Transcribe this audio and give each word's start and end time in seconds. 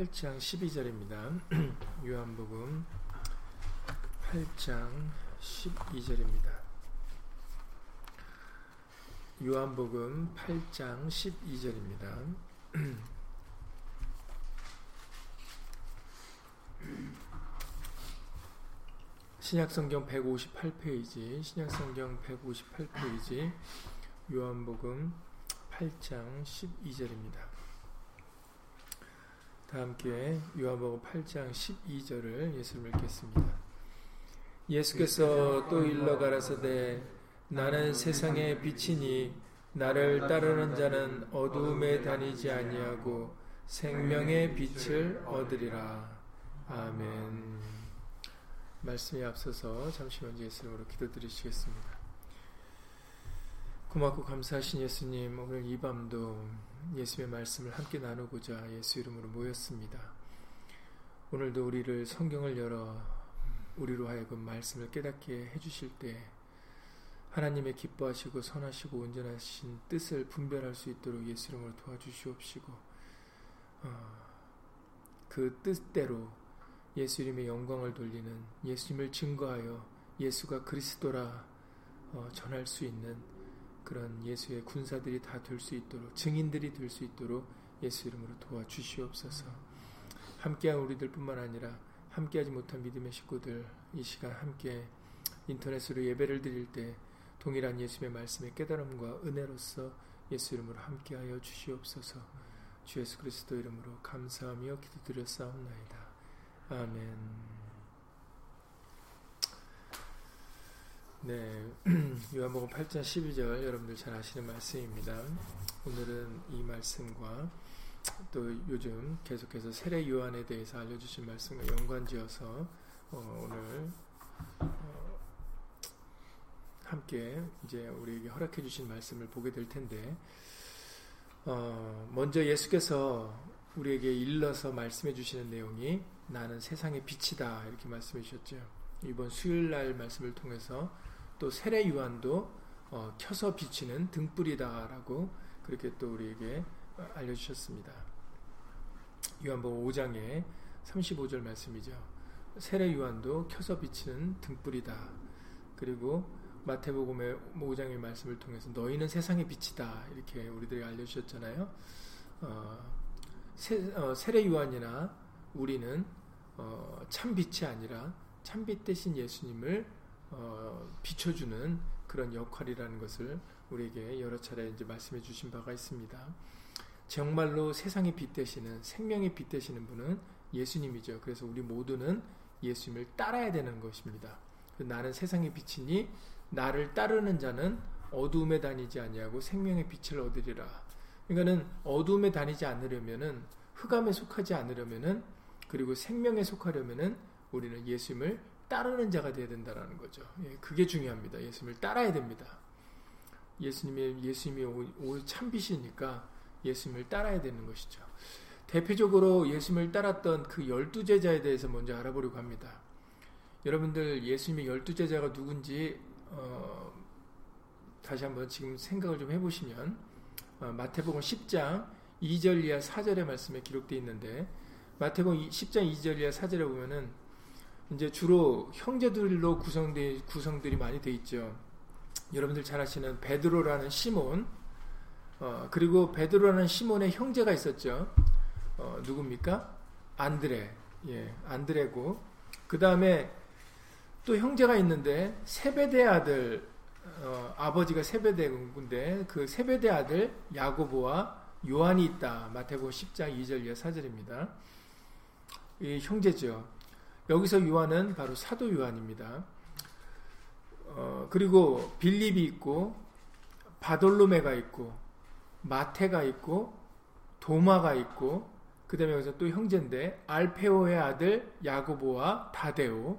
8장 0.00 0.38
12절입니다. 0.38 1.12
요한복음 2.08 2.86
8장 4.32 5.10
12절입니다. 5.38 6.58
요한복음 9.44 10.34
8장 10.34 11.06
12절입니다. 11.08 12.34
신약성경 19.40 20.06
158페이지, 20.06 21.42
신약성경 21.42 22.22
158페이지, 22.22 23.52
요한복음 24.32 25.12
8장 25.70 26.42
12절입니다. 26.42 27.49
다 29.70 29.82
함께 29.82 30.36
요한복음 30.58 31.00
8장 31.00 31.48
12절을 31.52 32.58
예수를 32.58 32.88
읽겠습니다. 32.88 33.40
예수께서 34.68 35.68
또 35.68 35.84
일러 35.84 36.18
가라사대 36.18 37.00
나는 37.46 37.94
세상의 37.94 38.62
빛이니 38.62 39.32
나를 39.74 40.26
따르는 40.26 40.74
자는 40.74 41.28
어두움에 41.32 42.02
다니지 42.02 42.50
아니하고 42.50 43.32
생명의 43.68 44.56
빛을 44.56 45.22
얻으리라. 45.24 46.18
아멘. 46.66 47.60
말씀에 48.80 49.24
앞서서 49.24 49.92
잠시 49.92 50.24
먼저 50.24 50.42
예수님으로 50.42 50.84
기도드리시겠습니다. 50.86 51.89
고맙고 53.90 54.22
감사하신 54.22 54.82
예수님, 54.82 55.36
오늘 55.36 55.66
이 55.66 55.76
밤도 55.76 56.48
예수의 56.94 57.26
말씀을 57.26 57.72
함께 57.72 57.98
나누고자 57.98 58.70
예수 58.70 59.00
이름으로 59.00 59.26
모였습니다. 59.30 59.98
오늘도 61.32 61.66
우리를 61.66 62.06
성경을 62.06 62.56
열어 62.56 62.96
우리로 63.76 64.06
하여금 64.06 64.38
말씀을 64.38 64.92
깨닫게 64.92 65.50
해주실 65.56 65.90
때 65.98 66.24
하나님의 67.30 67.74
기뻐하시고 67.74 68.40
선하시고 68.40 68.96
온전하신 68.96 69.80
뜻을 69.88 70.26
분별할 70.28 70.72
수 70.72 70.90
있도록 70.90 71.26
예수 71.26 71.50
이름으로 71.50 71.74
도와주시옵시고 71.74 72.72
어, 73.82 74.28
그 75.28 75.58
뜻대로 75.64 76.30
예수 76.96 77.22
이름의 77.22 77.48
영광을 77.48 77.92
돌리는 77.92 78.40
예수님을 78.64 79.10
증거하여 79.10 79.84
예수가 80.20 80.62
그리스도라 80.62 81.44
어, 82.12 82.28
전할 82.32 82.64
수 82.68 82.84
있는 82.84 83.29
그런 83.90 84.24
예수의 84.24 84.64
군사들이 84.64 85.20
다 85.20 85.42
될 85.42 85.58
수 85.58 85.74
있도록 85.74 86.14
증인들이 86.14 86.72
될 86.72 86.88
수 86.88 87.02
있도록 87.04 87.44
예수 87.82 88.06
이름으로 88.08 88.38
도와주시옵소서. 88.38 89.44
함께한 90.38 90.78
우리들뿐만 90.78 91.38
아니라 91.38 91.76
함께하지 92.10 92.50
못한 92.52 92.82
믿음의 92.82 93.10
식구들 93.12 93.66
이 93.94 94.02
시간 94.02 94.30
함께 94.32 94.86
인터넷으로 95.48 96.04
예배를 96.04 96.40
드릴 96.40 96.70
때 96.70 96.94
동일한 97.40 97.80
예수의 97.80 98.10
말씀의 98.12 98.54
깨달음과 98.54 99.22
은혜로서 99.24 99.90
예수 100.30 100.54
이름으로 100.54 100.78
함께하여 100.78 101.40
주시옵소서. 101.40 102.20
주 102.84 103.00
예수 103.00 103.18
그리스도 103.18 103.56
이름으로 103.56 103.98
감사하며 104.02 104.78
기도드렸사옵나이다. 104.80 105.96
아멘. 106.70 107.59
네, 111.22 111.70
요한복음 112.34 112.66
8장 112.68 113.02
12절 113.02 113.62
여러분들 113.62 113.94
잘 113.94 114.14
아시는 114.14 114.46
말씀입니다. 114.46 115.22
오늘은 115.84 116.40
이 116.48 116.62
말씀과 116.62 117.50
또 118.32 118.50
요즘 118.70 119.18
계속해서 119.22 119.70
세례 119.70 120.08
요한에 120.08 120.46
대해서 120.46 120.78
알려주신 120.78 121.26
말씀과 121.26 121.76
연관지어서 121.76 122.66
어, 123.10 123.44
오늘 123.44 123.92
어, 124.60 125.18
함께 126.84 127.44
이제 127.66 127.86
우리에게 127.86 128.30
허락해 128.30 128.62
주신 128.62 128.88
말씀을 128.88 129.26
보게 129.26 129.52
될 129.52 129.68
텐데 129.68 130.16
어, 131.44 132.08
먼저 132.14 132.42
예수께서 132.42 133.38
우리에게 133.76 134.10
일러서 134.10 134.72
말씀해 134.72 135.12
주시는 135.12 135.50
내용이 135.50 136.02
나는 136.28 136.58
세상의 136.60 137.04
빛이다 137.04 137.66
이렇게 137.66 137.90
말씀해 137.90 138.22
주셨죠. 138.22 138.80
이번 139.04 139.28
수요일 139.28 139.70
날 139.70 139.94
말씀을 139.94 140.34
통해서 140.34 140.90
또 141.40 141.50
세례 141.50 141.88
요한도 141.88 142.52
어, 142.90 143.14
켜서 143.18 143.56
비치는 143.56 144.10
등불이다라고 144.10 145.30
그렇게 145.62 145.90
또 145.98 146.12
우리에게 146.12 146.62
알려주셨습니다. 147.14 147.90
요한복음 149.46 149.86
5장에 149.86 150.44
35절 150.84 151.40
말씀이죠. 151.40 151.92
세례 152.58 152.94
요한도 152.94 153.48
켜서 153.48 153.78
비치는 153.78 154.40
등불이다. 154.42 154.94
그리고 155.76 156.28
마태복음의 156.64 157.38
5장의 157.58 157.96
말씀을 157.96 158.38
통해서 158.38 158.68
너희는 158.74 159.08
세상의 159.08 159.48
빛이다 159.48 160.08
이렇게 160.14 160.46
우리들이 160.46 160.84
알려주셨잖아요. 160.84 161.74
어, 162.42 162.78
세, 163.54 163.94
어, 163.94 164.14
세례 164.14 164.44
요한이나 164.46 165.16
우리는 165.54 166.04
어, 166.58 167.00
참 167.08 167.34
빛이 167.34 167.66
아니라 167.66 168.12
참빛 168.42 168.84
대신 168.84 169.16
예수님을 169.16 169.99
어, 170.30 170.96
비춰주는 171.02 171.78
그런 172.06 172.34
역할이라는 172.34 172.98
것을 172.98 173.38
우리에게 173.70 174.20
여러 174.20 174.40
차례 174.40 174.68
이제 174.68 174.84
말씀해 174.84 175.22
주신 175.22 175.50
바가 175.50 175.72
있습니다. 175.72 176.18
정말로 177.08 177.72
세상의 177.72 178.14
빛 178.14 178.32
되시는 178.32 178.82
생명의 178.82 179.34
빛 179.34 179.48
되시는 179.48 179.86
분은 179.86 180.20
예수님이죠. 180.52 181.20
그래서 181.20 181.46
우리 181.46 181.60
모두는 181.60 182.22
예수님을 182.62 183.06
따라야 183.16 183.50
되는 183.52 183.80
것입니다. 183.80 184.38
나는 184.78 185.12
세상의 185.12 185.52
빛이니 185.52 186.08
나를 186.50 186.94
따르는 186.94 187.38
자는 187.38 187.78
어두움에 188.10 188.60
다니지 188.60 189.00
아니하고 189.00 189.40
생명의 189.40 189.88
빛을 189.88 190.20
얻으리라. 190.20 190.66
그러니까는 191.28 191.66
어두움에 191.84 192.32
다니지 192.32 192.66
않으려면은 192.66 193.42
흑암에 193.74 194.12
속하지 194.12 194.54
않으려면은 194.54 195.22
그리고 195.68 195.94
생명에 195.94 196.42
속하려면은 196.42 197.16
우리는 197.52 197.86
예수님을 197.86 198.40
따르는 198.70 199.10
자가 199.10 199.32
되어야 199.32 199.48
된다는 199.48 199.98
거죠. 199.98 200.22
예, 200.44 200.56
그게 200.60 200.86
중요합니다. 200.86 201.42
예수님을 201.42 201.80
따라야 201.80 202.12
됩니다. 202.12 202.46
예수님의 203.60 204.22
예수님이 204.22 205.26
참빛이니까 205.26 206.28
예수님을 206.64 207.08
따라야 207.08 207.40
되는 207.42 207.66
것이죠. 207.66 208.00
대표적으로 208.68 209.48
예수님을 209.48 209.90
따랐던 209.90 210.44
그 210.44 210.68
열두 210.68 211.04
제자에 211.04 211.42
대해서 211.42 211.68
먼저 211.68 211.96
알아보려고 211.96 212.38
합니다. 212.38 212.80
여러분들 213.66 214.22
예수님의 214.22 214.68
열두 214.68 214.94
제자가 214.94 215.32
누군지 215.32 216.00
어, 216.30 216.92
다시 218.02 218.24
한번 218.24 218.48
지금 218.48 218.78
생각을 218.78 219.18
좀 219.18 219.32
해보시면 219.32 219.98
어, 220.60 220.66
마태복음 220.66 221.20
10장 221.20 221.88
2절 222.22 222.64
이하 222.64 222.78
4절의 222.78 223.24
말씀에 223.24 223.62
기록되어 223.62 223.98
있는데 223.98 224.48
마태복음 225.00 225.48
10장 225.48 225.92
2절 225.92 226.18
이하 226.20 226.30
4절에 226.30 226.68
보면은 226.68 227.10
이제 227.92 228.10
주로 228.10 228.70
형제들로 228.72 229.58
구성돼 229.58 230.20
구성들이 230.26 230.76
많이 230.76 231.00
돼 231.00 231.10
있죠. 231.12 231.54
여러분들 232.32 232.62
잘 232.62 232.80
아시는 232.80 233.20
베드로라는 233.20 233.90
시몬, 233.90 234.46
어, 235.40 235.66
그리고 235.70 236.12
베드로라는 236.12 236.68
시몬의 236.68 237.10
형제가 237.10 237.50
있었죠. 237.52 238.12
어, 238.78 239.00
누굽니까? 239.04 239.76
안드레, 240.16 240.70
예, 241.08 241.34
안드레고 241.46 242.22
그 242.68 242.78
다음에 242.78 243.30
또 244.24 244.36
형제가 244.36 244.76
있는데 244.76 245.36
세베대 245.44 246.04
아들, 246.06 246.68
어, 247.22 247.54
아버지가 247.56 248.04
세베대인데 248.04 249.24
그 249.26 249.46
세베대 249.46 249.90
아들 249.90 250.32
야고보와 250.54 251.40
요한이 251.68 252.04
있다. 252.04 252.50
마태복음 252.54 252.90
10장 252.90 253.36
2절 253.40 253.64
이하 253.64 253.74
4절입니다. 253.74 254.48
이 255.80 255.98
형제죠. 256.00 256.64
여기서 257.30 257.66
요한은 257.66 258.16
바로 258.16 258.34
사도 258.34 258.70
요한입니다. 258.74 259.44
어, 260.88 261.28
그리고 261.30 261.92
빌립이 262.00 262.42
있고 262.44 262.94
바돌로메가 263.78 264.52
있고 264.54 264.92
마테가 265.62 266.24
있고 266.24 266.74
도마가 267.38 267.94
있고 267.94 268.50
그 268.88 268.98
다음에 268.98 269.12
여기서 269.12 269.38
또 269.38 269.48
형제인데 269.48 270.24
알페오의 270.26 270.98
아들 270.98 271.52
야고보와 271.64 272.50
다데오 272.52 273.16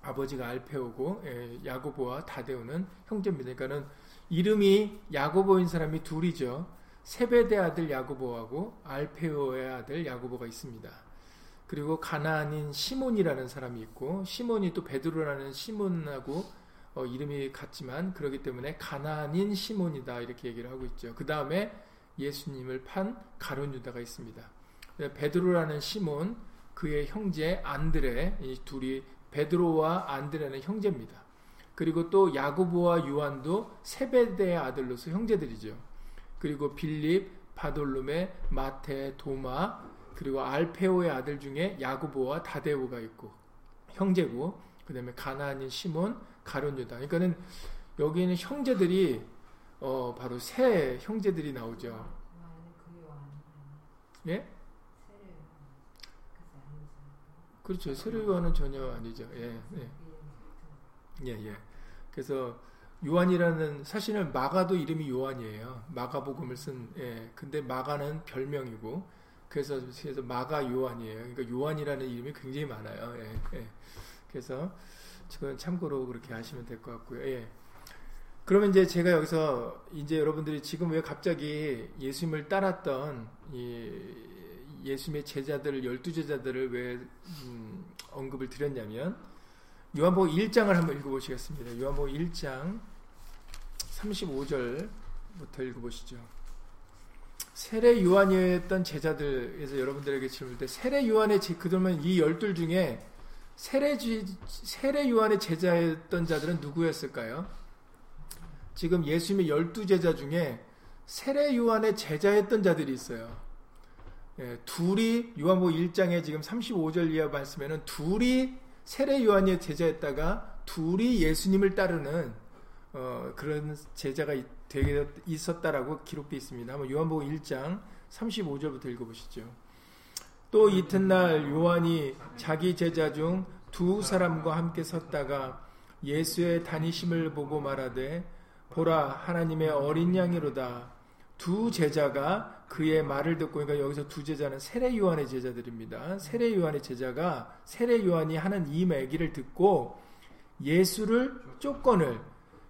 아버지가 0.00 0.48
알페오고 0.48 1.22
예, 1.26 1.60
야고보와 1.66 2.24
다데오는 2.24 2.86
형제입니다. 3.06 3.54
그러니까는 3.54 3.86
이름이 4.30 4.98
야고보인 5.12 5.68
사람이 5.68 6.02
둘이죠. 6.02 6.66
세베대 7.04 7.58
아들 7.58 7.90
야고보하고 7.90 8.80
알페오의 8.84 9.74
아들 9.74 10.06
야고보가 10.06 10.46
있습니다. 10.46 11.05
그리고 11.66 12.00
가나안인 12.00 12.72
시몬이라는 12.72 13.48
사람이 13.48 13.80
있고 13.80 14.24
시몬이 14.24 14.72
또 14.72 14.84
베드로라는 14.84 15.52
시몬하고 15.52 16.44
어, 16.94 17.04
이름이 17.04 17.52
같지만 17.52 18.14
그렇기 18.14 18.42
때문에 18.42 18.76
가나안인 18.76 19.54
시몬이다 19.54 20.20
이렇게 20.20 20.48
얘기를 20.48 20.70
하고 20.70 20.84
있죠. 20.86 21.14
그 21.14 21.26
다음에 21.26 21.72
예수님을 22.18 22.84
판 22.84 23.20
가론 23.38 23.74
유다가 23.74 24.00
있습니다. 24.00 24.42
베드로라는 25.14 25.80
시몬, 25.80 26.36
그의 26.72 27.06
형제 27.06 27.60
안드레, 27.64 28.38
이 28.40 28.58
둘이 28.64 29.02
베드로와 29.30 30.06
안드레는 30.08 30.62
형제입니다. 30.62 31.20
그리고 31.74 32.08
또 32.08 32.34
야고보와 32.34 33.06
요한도 33.06 33.70
세베대의 33.82 34.56
아들로서 34.56 35.10
형제들이죠. 35.10 35.76
그리고 36.38 36.74
빌립, 36.74 37.30
바돌룸의 37.54 38.34
마테, 38.48 39.14
도마, 39.18 39.95
그리고 40.16 40.40
알페오의 40.40 41.10
아들 41.10 41.38
중에 41.38 41.78
야고보와 41.80 42.42
다데오가 42.42 42.98
있고 43.00 43.30
형제고 43.90 44.60
그 44.86 44.94
다음에 44.94 45.12
가나안인 45.14 45.68
시몬, 45.68 46.18
가론 46.42 46.78
유다. 46.78 46.96
그러니까는 46.96 47.36
여기는 47.98 48.34
형제들이 48.36 49.22
어 49.80 50.14
바로 50.18 50.38
세 50.38 50.98
형제들이 51.00 51.52
나오죠. 51.52 52.14
예? 54.28 54.46
그렇죠. 57.62 57.94
세례요한은 57.94 58.54
전혀 58.54 58.92
아니죠. 58.92 59.28
예, 59.34 59.60
예. 59.76 59.90
예, 61.24 61.46
예. 61.48 61.56
그래서 62.12 62.58
요한이라는 63.04 63.82
사실은 63.84 64.32
마가도 64.32 64.76
이름이 64.76 65.10
요한이에요. 65.10 65.84
마가복음을 65.88 66.56
쓴 66.56 66.88
예. 66.96 67.30
근데 67.34 67.60
마가는 67.60 68.24
별명이고 68.24 69.15
그래서 69.48 69.80
그래서 70.02 70.22
마가 70.22 70.70
요한이에요. 70.70 71.18
그러니까 71.34 71.48
요한이라는 71.48 72.08
이름이 72.08 72.32
굉장히 72.34 72.66
많아요. 72.66 73.16
예. 73.18 73.58
예. 73.58 73.66
그래서 74.30 74.72
지금 75.28 75.56
참고로 75.56 76.06
그렇게 76.06 76.34
하시면 76.34 76.66
될 76.66 76.80
것 76.82 76.92
같고요. 76.92 77.22
예. 77.26 77.48
그러면 78.44 78.70
이제 78.70 78.86
제가 78.86 79.10
여기서 79.10 79.86
이제 79.92 80.18
여러분들이 80.18 80.62
지금 80.62 80.90
왜 80.92 81.00
갑자기 81.00 81.88
예수님을 81.98 82.48
따랐던 82.48 83.28
이 83.52 83.90
예수님의 84.84 85.24
제자들 85.24 85.84
열두 85.84 86.12
제자들을 86.12 86.70
왜 86.72 87.00
음, 87.42 87.84
언급을 88.12 88.48
드렸냐면 88.48 89.16
요한복음 89.98 90.30
1장을 90.30 90.72
한번 90.72 90.96
읽어보시겠습니다. 90.98 91.80
요한복음 91.80 92.12
1장 92.12 92.78
35절부터 93.98 95.60
읽어보시죠. 95.60 96.16
세례 97.54 98.02
요한이었던 98.02 98.84
제자들에서 98.84 99.78
여러분들에게 99.78 100.28
질문할 100.28 100.58
때 100.58 100.66
세례 100.66 101.08
요한의 101.08 101.40
제, 101.40 101.54
그러면 101.54 102.02
이 102.02 102.20
열둘 102.20 102.54
중에 102.54 103.04
세례 103.56 103.98
세례 104.46 105.08
요한의 105.08 105.40
제자였던 105.40 106.26
자들은 106.26 106.60
누구였을까요? 106.60 107.46
지금 108.74 109.06
예수님의 109.06 109.48
열두 109.48 109.86
제자 109.86 110.14
중에 110.14 110.62
세례 111.06 111.56
요한의 111.56 111.96
제자였던 111.96 112.62
자들이 112.62 112.92
있어요. 112.92 113.34
예, 114.38 114.58
둘이 114.66 115.32
요한복음 115.38 115.72
1장에 115.72 116.22
지금 116.22 116.42
35절 116.42 117.10
이하 117.10 117.28
말씀에는 117.28 117.82
둘이 117.86 118.54
세례 118.84 119.24
요한의 119.24 119.60
제자였다가 119.60 120.60
둘이 120.66 121.22
예수님을 121.22 121.74
따르는 121.74 122.34
어, 122.96 123.32
그런 123.36 123.76
제자가 123.94 124.34
되게 124.68 125.06
있었다라고 125.26 126.02
기록되어 126.04 126.38
있습니다. 126.38 126.72
한번 126.72 126.90
요한복음 126.90 127.28
1장 127.36 127.80
35절부터 128.10 128.86
읽어보시죠. 128.86 129.42
또 130.50 130.68
이튿날 130.70 131.50
요한이 131.50 132.16
자기 132.36 132.74
제자 132.74 133.12
중 133.12 133.56
두 133.76 134.00
사람과 134.00 134.56
함께 134.56 134.82
섰다가 134.82 135.62
예수의 136.02 136.64
다니심을 136.64 137.34
보고 137.34 137.60
말하되 137.60 138.24
보라 138.70 139.08
하나님의 139.08 139.68
어린 139.68 140.16
양이로다 140.16 140.92
두 141.36 141.70
제자가 141.70 142.64
그의 142.68 143.02
말을 143.02 143.36
듣고 143.36 143.52
그러니까 143.52 143.78
여기서 143.78 144.08
두 144.08 144.24
제자는 144.24 144.58
세례 144.60 144.96
요한의 144.96 145.28
제자들입니다. 145.28 146.18
세례 146.18 146.56
요한의 146.56 146.82
제자가 146.82 147.54
세례 147.66 148.02
요한이 148.02 148.38
하는 148.38 148.66
이 148.66 148.90
얘기를 148.90 149.30
듣고 149.34 150.00
예수를 150.62 151.38
쫓건을 151.58 152.18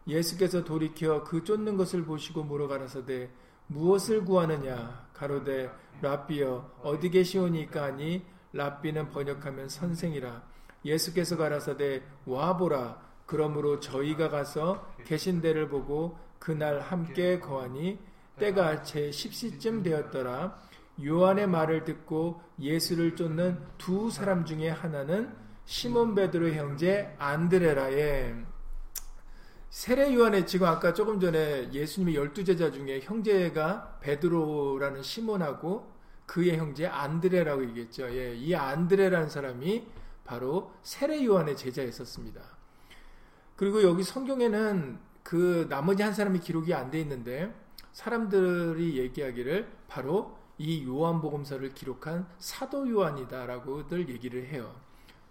예수께서 0.07 0.65
돌이켜 0.65 1.25
그 1.25 1.43
쫓는 1.43 1.77
것을 1.77 2.05
보시고 2.05 2.45
물어 2.45 2.69
가라사대 2.69 3.31
무엇을 3.69 4.25
구하느냐? 4.25 5.09
가로되 5.13 5.71
랍비여 6.01 6.81
어디 6.83 7.11
계시오니까 7.11 7.85
하니? 7.85 8.25
랍비는 8.53 9.11
번역하면 9.11 9.69
선생이라. 9.69 10.43
예수께서 10.85 11.37
가라사대 11.37 12.03
와보라. 12.25 13.05
그러므로 13.27 13.81
저희가 13.81 14.29
가서 14.29 14.87
계신 15.05 15.41
데를 15.41 15.69
보고 15.69 16.17
그날 16.39 16.81
함께 16.81 17.41
거하니 17.41 17.99
때가 18.39 18.83
제 18.83 19.11
10시쯤 19.11 19.83
되었더라. 19.83 20.57
요한의 21.05 21.49
말을 21.49 21.85
듣고 21.85 22.41
예수를 22.61 23.17
쫓는 23.17 23.61
두 23.77 24.11
사람 24.11 24.45
중에 24.45 24.69
하나는 24.69 25.35
시몬 25.65 26.15
베드로 26.15 26.51
형제 26.51 27.15
안드레라의 27.19 28.37
세례 29.71 30.15
요한의 30.15 30.47
지금 30.47 30.67
아까 30.67 30.95
조금 30.95 31.21
전에 31.21 31.71
예수님의 31.73 32.15
열두 32.15 32.45
제자 32.45 32.71
중에 32.71 33.01
형제가 33.01 33.99
베드로라는 34.01 35.03
시몬하고 35.03 35.93
그의 36.25 36.57
형제 36.57 36.87
안드레라고 36.87 37.65
얘기했죠. 37.71 38.09
예, 38.11 38.35
이 38.35 38.55
안드레라는 38.55 39.29
사람이 39.29 39.87
바로 40.25 40.73
세례 40.83 41.25
요한의 41.25 41.57
제자였었습니다. 41.57 42.41
그리고 43.55 43.83
여기 43.83 44.03
성경에는 44.03 44.99
그 45.23 45.67
나머지 45.69 46.03
한 46.03 46.13
사람이 46.15 46.41
기록이 46.41 46.73
안 46.75 46.91
돼 46.91 47.01
있는데 47.01 47.55
사람들이 47.93 48.99
얘기하기를 48.99 49.69
바로 49.89 50.37
이 50.59 50.85
요한복음서를 50.87 51.75
기록한 51.75 52.27
사도 52.39 52.89
요한이다라고들 52.89 54.09
얘기를 54.09 54.47
해요. 54.47 54.75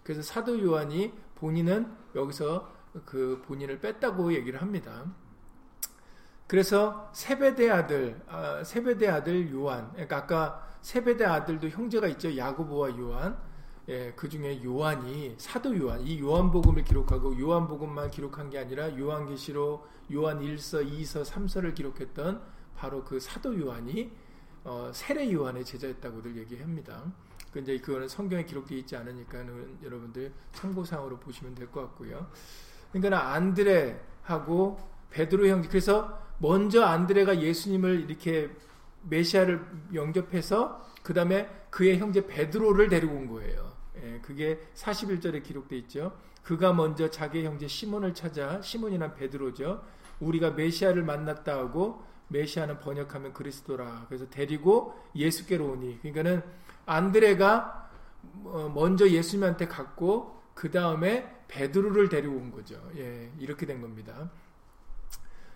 그래서 0.02 0.22
사도 0.22 0.60
요한이 0.60 1.12
본인은 1.36 1.90
여기서 2.14 2.75
그 3.04 3.42
본인을 3.46 3.80
뺐다고 3.80 4.32
얘기를 4.34 4.60
합니다. 4.60 5.04
그래서 6.46 7.10
세베대 7.12 7.70
아들, 7.70 8.20
아, 8.28 8.62
세베대 8.64 9.08
아들 9.08 9.50
요한, 9.52 9.90
그러니까 9.92 10.16
아까 10.18 10.68
세베대 10.82 11.24
아들도 11.24 11.68
형제가 11.68 12.06
있죠. 12.08 12.36
야고보와 12.36 12.96
요한. 12.98 13.36
예, 13.88 14.12
그 14.16 14.28
중에 14.28 14.62
요한이 14.64 15.36
사도 15.38 15.76
요한, 15.78 16.00
이 16.00 16.18
요한복음을 16.20 16.82
기록하고 16.84 17.38
요한복음만 17.38 18.10
기록한 18.10 18.50
게 18.50 18.58
아니라 18.58 18.96
요한계시록, 18.98 19.88
요한 20.12 20.40
1서, 20.40 20.84
2서, 20.90 21.24
3서를 21.24 21.74
기록했던 21.74 22.42
바로 22.76 23.04
그 23.04 23.20
사도 23.20 23.58
요한이 23.58 24.10
어, 24.64 24.90
세례 24.92 25.32
요한의 25.32 25.64
제자였다고들 25.64 26.36
얘기합니다. 26.38 27.04
근데 27.52 27.78
그거는 27.78 28.08
성경에 28.08 28.44
기록되어 28.44 28.78
있지 28.78 28.96
않으니까는 28.96 29.78
여러분들 29.84 30.32
참고상으로 30.52 31.18
보시면 31.20 31.54
될 31.54 31.70
것 31.70 31.82
같고요. 31.82 32.28
그러니까 32.92 33.32
안드레하고 33.32 34.78
베드로 35.10 35.46
형제 35.46 35.68
그래서 35.68 36.20
먼저 36.38 36.82
안드레가 36.84 37.40
예수님을 37.40 38.08
이렇게 38.08 38.50
메시아를 39.08 39.64
영접해서 39.94 40.84
그 41.02 41.14
다음에 41.14 41.48
그의 41.70 41.98
형제 41.98 42.26
베드로를 42.26 42.88
데리고 42.88 43.14
온 43.14 43.28
거예요. 43.28 43.72
예, 44.02 44.20
그게 44.22 44.58
41절에 44.74 45.42
기록되어 45.42 45.78
있죠. 45.80 46.12
그가 46.42 46.72
먼저 46.72 47.10
자기 47.10 47.44
형제 47.44 47.66
시몬을 47.66 48.14
찾아 48.14 48.60
시몬이란 48.60 49.14
베드로죠. 49.14 49.82
우리가 50.20 50.50
메시아를 50.50 51.02
만났다 51.02 51.56
하고 51.56 52.04
메시아는 52.28 52.80
번역하면 52.80 53.32
그리스도라. 53.32 54.06
그래서 54.08 54.28
데리고 54.28 54.94
예수께로 55.14 55.72
오니. 55.72 56.00
그러니까는 56.00 56.42
안드레가 56.86 57.90
어, 58.44 58.72
먼저 58.74 59.08
예수님한테 59.08 59.66
갔고 59.66 60.40
그 60.56 60.70
다음에 60.70 61.44
베드로를 61.48 62.08
데리고 62.08 62.34
온 62.36 62.50
거죠. 62.50 62.90
예, 62.96 63.30
이렇게 63.38 63.66
된 63.66 63.82
겁니다. 63.82 64.30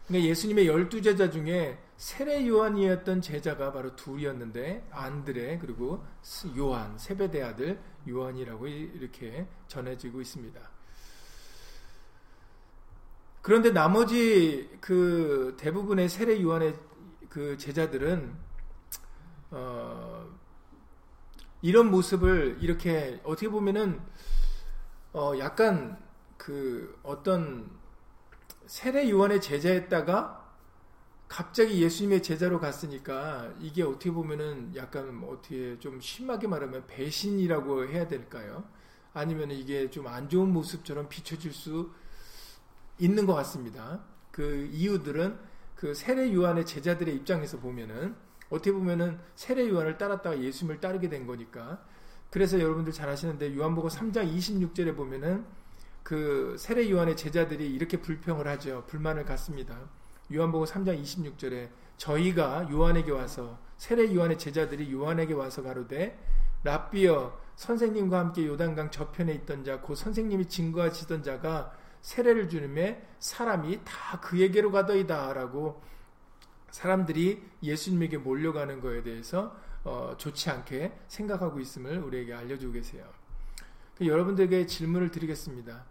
그러니까 0.06 0.28
예수님의 0.28 0.66
열두 0.66 1.00
제자 1.00 1.30
중에 1.30 1.78
세례 1.96 2.46
요한이었던 2.46 3.22
제자가 3.22 3.72
바로 3.72 3.96
둘이었는데 3.96 4.88
안드레 4.90 5.58
그리고 5.58 6.04
요한 6.58 6.98
세베대 6.98 7.42
아들 7.42 7.80
요한이라고 8.06 8.66
이렇게 8.66 9.46
전해지고 9.68 10.20
있습니다. 10.20 10.60
그런데 13.40 13.70
나머지 13.70 14.68
그 14.82 15.56
대부분의 15.58 16.10
세례 16.10 16.42
요한의 16.42 16.76
그 17.30 17.56
제자들은 17.56 18.34
어 19.52 20.28
이런 21.62 21.90
모습을 21.90 22.58
이렇게 22.60 23.18
어떻게 23.24 23.48
보면은 23.48 23.98
어 25.12 25.32
약간 25.38 25.98
그 26.36 26.98
어떤 27.02 27.70
세례 28.66 29.10
요한의 29.10 29.40
제자였다가 29.40 30.38
갑자기 31.28 31.82
예수님의 31.82 32.22
제자로 32.22 32.60
갔으니까 32.60 33.52
이게 33.60 33.82
어떻게 33.82 34.10
보면은 34.10 34.72
약간 34.76 35.22
어떻게 35.28 35.78
좀 35.78 36.00
심하게 36.00 36.46
말하면 36.48 36.86
배신이라고 36.86 37.86
해야 37.88 38.06
될까요? 38.08 38.64
아니면 39.12 39.50
이게 39.50 39.90
좀 39.90 40.06
안 40.06 40.28
좋은 40.28 40.52
모습처럼 40.52 41.08
비춰질 41.08 41.52
수 41.52 41.90
있는 42.98 43.26
것 43.26 43.34
같습니다. 43.34 44.04
그 44.30 44.68
이유들은 44.72 45.38
그 45.74 45.94
세례 45.94 46.32
요한의 46.32 46.66
제자들의 46.66 47.14
입장에서 47.16 47.58
보면은 47.58 48.14
어떻게 48.50 48.72
보면은 48.72 49.18
세례 49.34 49.68
요한을 49.68 49.98
따랐다가 49.98 50.40
예수님을 50.40 50.80
따르게 50.80 51.08
된 51.08 51.26
거니까. 51.26 51.84
그래서 52.30 52.60
여러분들 52.60 52.92
잘 52.92 53.08
아시는데 53.08 53.56
요한복음 53.56 53.90
3장 53.90 54.32
26절에 54.36 54.96
보면은 54.96 55.44
그 56.02 56.56
세례 56.58 56.88
요한의 56.90 57.16
제자들이 57.16 57.68
이렇게 57.72 58.00
불평을 58.00 58.46
하죠. 58.48 58.84
불만을 58.86 59.24
갖습니다. 59.24 59.76
요한복음 60.32 60.66
3장 60.66 61.02
26절에 61.02 61.68
저희가 61.96 62.70
요한에게 62.70 63.10
와서 63.10 63.58
세례 63.76 64.14
요한의 64.14 64.38
제자들이 64.38 64.92
요한에게 64.92 65.34
와서 65.34 65.62
가로되 65.62 66.18
라비어 66.62 67.38
선생님과 67.56 68.18
함께 68.18 68.46
요단강 68.46 68.90
저편에 68.90 69.32
있던 69.34 69.64
자, 69.64 69.80
그 69.80 69.94
선생님이 69.94 70.48
증거하시던 70.48 71.22
자가 71.22 71.72
세례를 72.00 72.48
주님에 72.48 73.06
사람이 73.18 73.80
다 73.84 74.20
그에게로 74.20 74.70
가더이다라고 74.70 75.82
사람들이 76.70 77.42
예수님에게 77.62 78.18
몰려가는 78.18 78.80
것에 78.80 79.02
대해서 79.02 79.54
어, 79.84 80.14
좋지 80.16 80.50
않게 80.50 80.92
생각하고 81.08 81.60
있음을 81.60 81.98
우리에게 81.98 82.34
알려주고 82.34 82.72
계세요. 82.72 83.04
그 83.96 84.06
여러분들에게 84.06 84.66
질문을 84.66 85.10
드리겠습니다. 85.10 85.84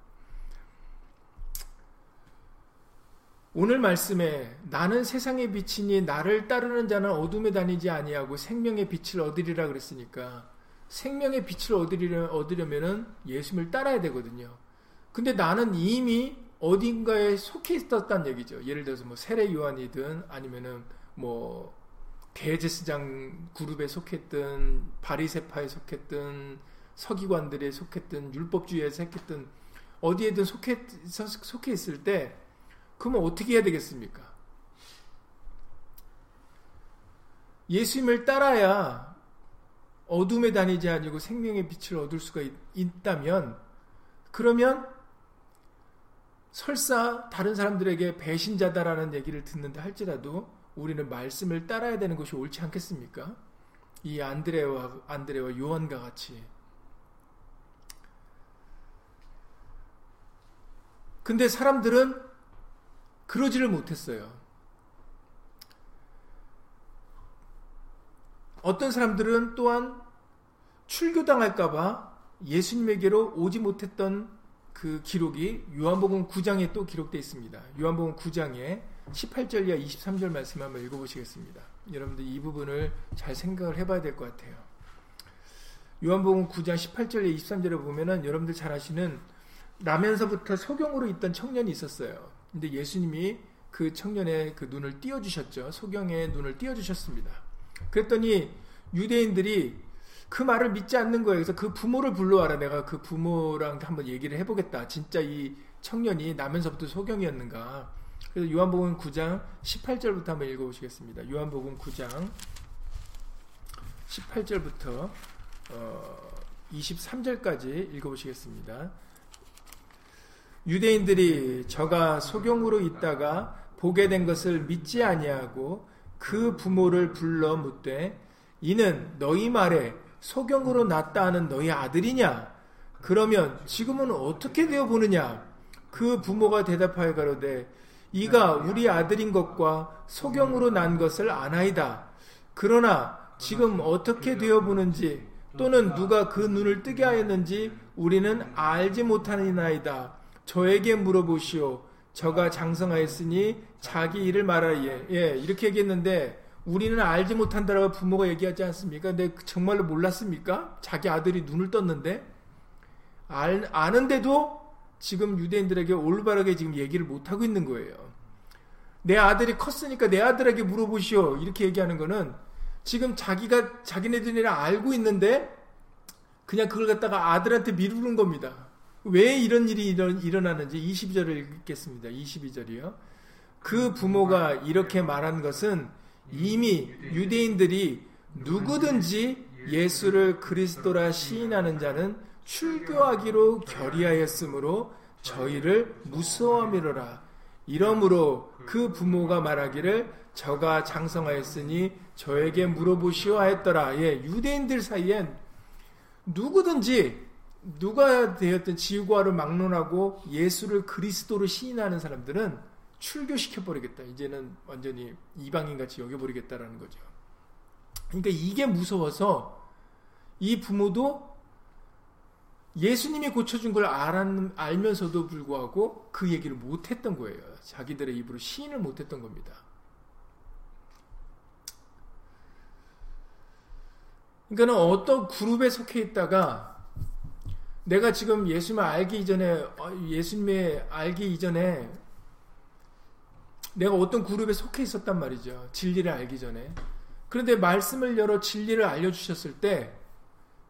오늘 3.53 3.79
말씀에 3.79 4.57
나는 4.69 5.03
세상의 5.03 5.51
빛이니 5.51 6.01
나를 6.03 6.47
따르는 6.47 6.87
자는 6.87 7.09
어둠에 7.09 7.51
다니지 7.51 7.89
아니하고 7.89 8.37
생명의 8.37 8.87
빛을 8.89 9.21
얻으리라 9.21 9.67
그랬으니까 9.67 10.49
생명의 10.87 11.45
빛을 11.45 11.79
얻으려, 11.79 12.25
얻으려면은 12.27 13.07
예수님을 13.27 13.71
따라야 13.71 14.01
되거든요. 14.01 14.55
근데 15.11 15.33
나는 15.33 15.73
이미 15.73 16.37
어딘가에 16.59 17.37
속해 17.37 17.75
있었단 17.75 18.27
얘기죠. 18.27 18.63
예를 18.65 18.83
들어서 18.83 19.05
뭐 19.05 19.15
세례 19.15 19.51
요한이든 19.51 20.23
아니면은 20.29 20.83
뭐 21.15 21.78
대제스장 22.39 23.49
그룹에 23.53 23.87
속했든 23.89 24.81
바리세파에 25.01 25.67
속했든 25.67 26.57
서기관들에 26.95 27.69
속했든 27.69 28.33
율법주의에 28.33 28.89
속했든 28.91 29.45
어디에든 29.99 30.45
속해 30.45 30.87
속해 31.05 31.73
있을 31.73 32.01
때 32.05 32.37
그러면 32.97 33.23
어떻게 33.23 33.55
해야 33.55 33.63
되겠습니까? 33.63 34.21
예수님을 37.69 38.23
따라야 38.23 39.17
어둠에 40.07 40.53
다니지 40.53 40.87
아니고 40.87 41.19
생명의 41.19 41.67
빛을 41.67 41.99
얻을 41.99 42.21
수가 42.21 42.41
있, 42.73 43.03
다면 43.03 43.59
그러면 44.31 44.87
설사 46.53 47.29
다른 47.29 47.53
사람들에게 47.53 48.15
배신자다라는 48.15 49.13
얘기를 49.13 49.43
듣는다 49.43 49.83
할지라도 49.83 50.58
우리는 50.79 51.09
말씀을 51.09 51.67
따라야 51.67 51.99
되는 51.99 52.15
것이 52.15 52.35
옳지 52.35 52.61
않겠습니까? 52.61 53.35
이 54.03 54.21
안드레와 54.21 55.01
안드레와 55.07 55.57
요한과 55.57 55.99
같이 55.99 56.41
근데 61.23 61.47
사람들은 61.47 62.29
그러지를 63.27 63.69
못했어요. 63.69 64.33
어떤 68.63 68.91
사람들은 68.91 69.53
또한 69.55 70.01
출교당할까봐 70.87 72.17
예수님에게로 72.45 73.33
오지 73.35 73.59
못했던 73.59 74.29
그 74.73 75.01
기록이 75.03 75.65
요한복음 75.77 76.27
9장에 76.29 76.73
또 76.73 76.85
기록되어 76.85 77.19
있습니다. 77.19 77.61
요한복음 77.79 78.15
9장에 78.15 78.81
18절 79.11 79.67
이하 79.67 79.77
23절 79.77 80.29
말씀 80.29 80.61
한번 80.61 80.83
읽어보시겠습니다. 80.85 81.61
여러분들 81.93 82.25
이 82.25 82.39
부분을 82.39 82.91
잘 83.15 83.33
생각을 83.35 83.77
해봐야 83.77 84.01
될 84.01 84.15
것 84.15 84.25
같아요. 84.29 84.55
요한복음 86.03 86.47
9장 86.47 86.75
18절에 86.75 87.35
23절에 87.35 87.71
보면은 87.83 88.23
여러분들 88.23 88.53
잘 88.53 88.71
아시는 88.71 89.19
라면서부터 89.83 90.55
소경으로 90.55 91.07
있던 91.07 91.33
청년이 91.33 91.69
있었어요. 91.71 92.31
근데 92.51 92.71
예수님이 92.71 93.37
그 93.71 93.93
청년의 93.93 94.55
그 94.55 94.65
눈을 94.65 94.99
띄워주셨죠. 94.99 95.71
소경의 95.71 96.29
눈을 96.29 96.57
띄워주셨습니다. 96.57 97.31
그랬더니 97.91 98.51
유대인들이 98.93 99.77
그 100.29 100.43
말을 100.43 100.71
믿지 100.71 100.95
않는 100.97 101.23
거예요. 101.23 101.43
그래서 101.43 101.55
그 101.55 101.73
부모를 101.73 102.13
불러와라. 102.13 102.57
내가 102.57 102.85
그 102.85 103.01
부모랑 103.01 103.79
한번 103.81 104.07
얘기를 104.07 104.37
해보겠다. 104.39 104.87
진짜 104.87 105.19
이 105.19 105.55
청년이 105.81 106.35
나면서부터 106.35 106.87
소경이었는가. 106.87 107.98
그래서 108.33 108.51
요한복음 108.51 108.97
9장 108.97 109.41
18절부터 109.63 110.27
한번 110.27 110.47
읽어보시겠습니다. 110.49 111.29
요한복음 111.31 111.79
9장 111.79 112.29
18절부터 114.07 115.09
어 115.71 116.29
23절까지 116.71 117.95
읽어보시겠습니다. 117.95 118.91
유대인들이 120.67 121.65
저가 121.67 122.19
소경으로 122.19 122.81
있다가 122.81 123.57
보게 123.77 124.07
된 124.07 124.27
것을 124.27 124.61
믿지 124.61 125.03
아니하고 125.03 125.87
그 126.19 126.55
부모를 126.55 127.13
불러 127.13 127.55
묻되 127.55 128.19
이는 128.61 129.15
너희 129.17 129.49
말에 129.49 129.95
소경으로 130.19 130.83
났다 130.83 131.25
하는 131.25 131.49
너희 131.49 131.71
아들이냐? 131.71 132.53
그러면 133.01 133.59
지금은 133.65 134.11
어떻게 134.11 134.67
되어 134.67 134.85
보느냐? 134.85 135.43
그 135.89 136.21
부모가 136.21 136.63
대답하여 136.63 137.15
가로되 137.15 137.78
이가 138.11 138.53
우리 138.53 138.89
아들인 138.89 139.31
것과 139.31 140.03
소경으로 140.07 140.71
난 140.71 140.97
것을 140.97 141.29
아나이다. 141.29 142.05
그러나 142.53 143.19
지금 143.37 143.79
어떻게 143.81 144.37
되어 144.37 144.61
보는지 144.61 145.27
또는 145.57 145.93
누가 145.95 146.29
그 146.29 146.41
눈을 146.41 146.83
뜨게 146.83 147.03
하였는지 147.03 147.71
우리는 147.95 148.43
알지 148.55 149.03
못하니나이다. 149.03 150.13
저에게 150.45 150.95
물어보시오. 150.95 151.83
저가 152.13 152.49
장성하였으니 152.49 153.63
자기 153.79 154.25
일을 154.25 154.43
말하예. 154.43 155.07
예, 155.11 155.37
이렇게 155.37 155.67
얘기했는데 155.67 156.43
우리는 156.65 156.99
알지 156.99 157.35
못한다라고 157.35 157.91
부모가 157.91 158.27
얘기하지 158.27 158.63
않습니까? 158.63 159.09
근데 159.09 159.33
정말로 159.45 159.83
몰랐습니까? 159.83 160.77
자기 160.81 161.09
아들이 161.09 161.43
눈을 161.43 161.71
떴는데 161.71 162.23
알, 163.27 163.69
아는데도 163.71 164.58
지금 164.99 165.39
유대인들에게 165.39 165.93
올바르게 165.93 166.55
지금 166.55 166.75
얘기를 166.75 167.05
못 167.05 167.31
하고 167.31 167.43
있는 167.43 167.65
거예요. 167.65 167.95
내 169.01 169.17
아들이 169.17 169.57
컸으니까 169.57 170.09
내 170.09 170.21
아들에게 170.21 170.63
물어보시오. 170.63 171.37
이렇게 171.37 171.65
얘기하는 171.65 171.97
거는 171.97 172.33
지금 172.83 173.15
자기가 173.15 173.83
자기네들이랑 173.83 174.61
알고 174.61 174.93
있는데 174.93 175.55
그냥 176.45 176.67
그걸 176.67 176.87
갖다가 176.87 177.31
아들한테 177.33 177.71
미루는 177.73 178.15
겁니다. 178.15 178.67
왜 179.05 179.37
이런 179.37 179.69
일이 179.69 179.87
일어 179.87 180.41
나는지 180.41 180.77
22절을 180.77 181.37
읽겠습니다. 181.37 182.09
22절이요. 182.09 182.95
그 183.59 183.93
부모가 183.93 184.53
이렇게 184.53 185.01
말한 185.01 185.41
것은 185.41 185.87
이미 186.31 186.91
유대인들이 187.03 188.03
누구든지 188.35 189.45
예수를 189.69 190.39
그리스도라 190.39 191.11
시인하는 191.11 191.79
자는 191.79 192.17
출교하기로 192.49 193.59
결의하였으므로 193.59 194.91
저희를 195.21 195.95
무서워함이로라. 196.05 197.21
이러므로 197.67 198.51
그 198.65 198.91
부모가 198.91 199.39
말하기를 199.39 200.11
저가 200.33 200.83
장성하였으니 200.83 201.91
저에게 202.15 202.65
물어보시오 202.65 203.37
하였더라. 203.37 203.97
예, 203.99 204.23
유대인들 204.23 204.81
사이엔 204.81 205.37
누구든지 206.25 207.27
누가 207.77 208.35
되었든 208.35 208.77
지구화를 208.77 209.31
막론하고 209.33 210.23
예수를 210.29 210.87
그리스도로 210.87 211.45
시인하는 211.45 211.99
사람들은 211.99 212.57
출교시켜 212.97 213.63
버리겠다. 213.63 214.01
이제는 214.03 214.55
완전히 214.65 215.13
이방인 215.37 215.77
같이 215.77 216.01
여겨 216.01 216.17
버리겠다라는 216.17 216.79
거죠. 216.79 216.99
그러니까 218.07 218.31
이게 218.33 218.65
무서워서 218.65 219.69
이 220.39 220.59
부모도 220.59 221.28
예수님이 222.79 223.29
고쳐준 223.29 223.73
걸 223.73 223.85
알면서도 223.85 225.27
불구하고 225.27 226.09
그 226.11 226.29
얘기를 226.31 226.55
못했던 226.55 227.17
거예요. 227.17 227.39
자기들의 227.63 228.15
입으로 228.17 228.37
시인을 228.37 228.79
못했던 228.79 229.21
겁니다. 229.21 229.53
그러니까는 234.47 234.81
어떤 234.81 235.27
그룹에 235.27 235.69
속해 235.69 235.99
있다가 235.99 236.85
내가 237.83 238.11
지금 238.13 238.47
예수님을 238.47 238.83
알기 238.83 239.19
이전에 239.19 239.51
어, 239.51 240.07
예수님의 240.07 240.87
알기 240.89 241.33
이전에 241.33 241.89
내가 243.73 243.93
어떤 243.95 244.23
그룹에 244.23 244.53
속해 244.53 244.83
있었단 244.83 245.19
말이죠. 245.19 245.69
진리를 245.71 246.11
알기 246.11 246.39
전에. 246.39 246.73
그런데 247.29 247.55
말씀을 247.55 248.17
열어 248.17 248.39
진리를 248.39 248.83
알려 248.83 249.11
주셨을 249.11 249.59
때 249.59 249.93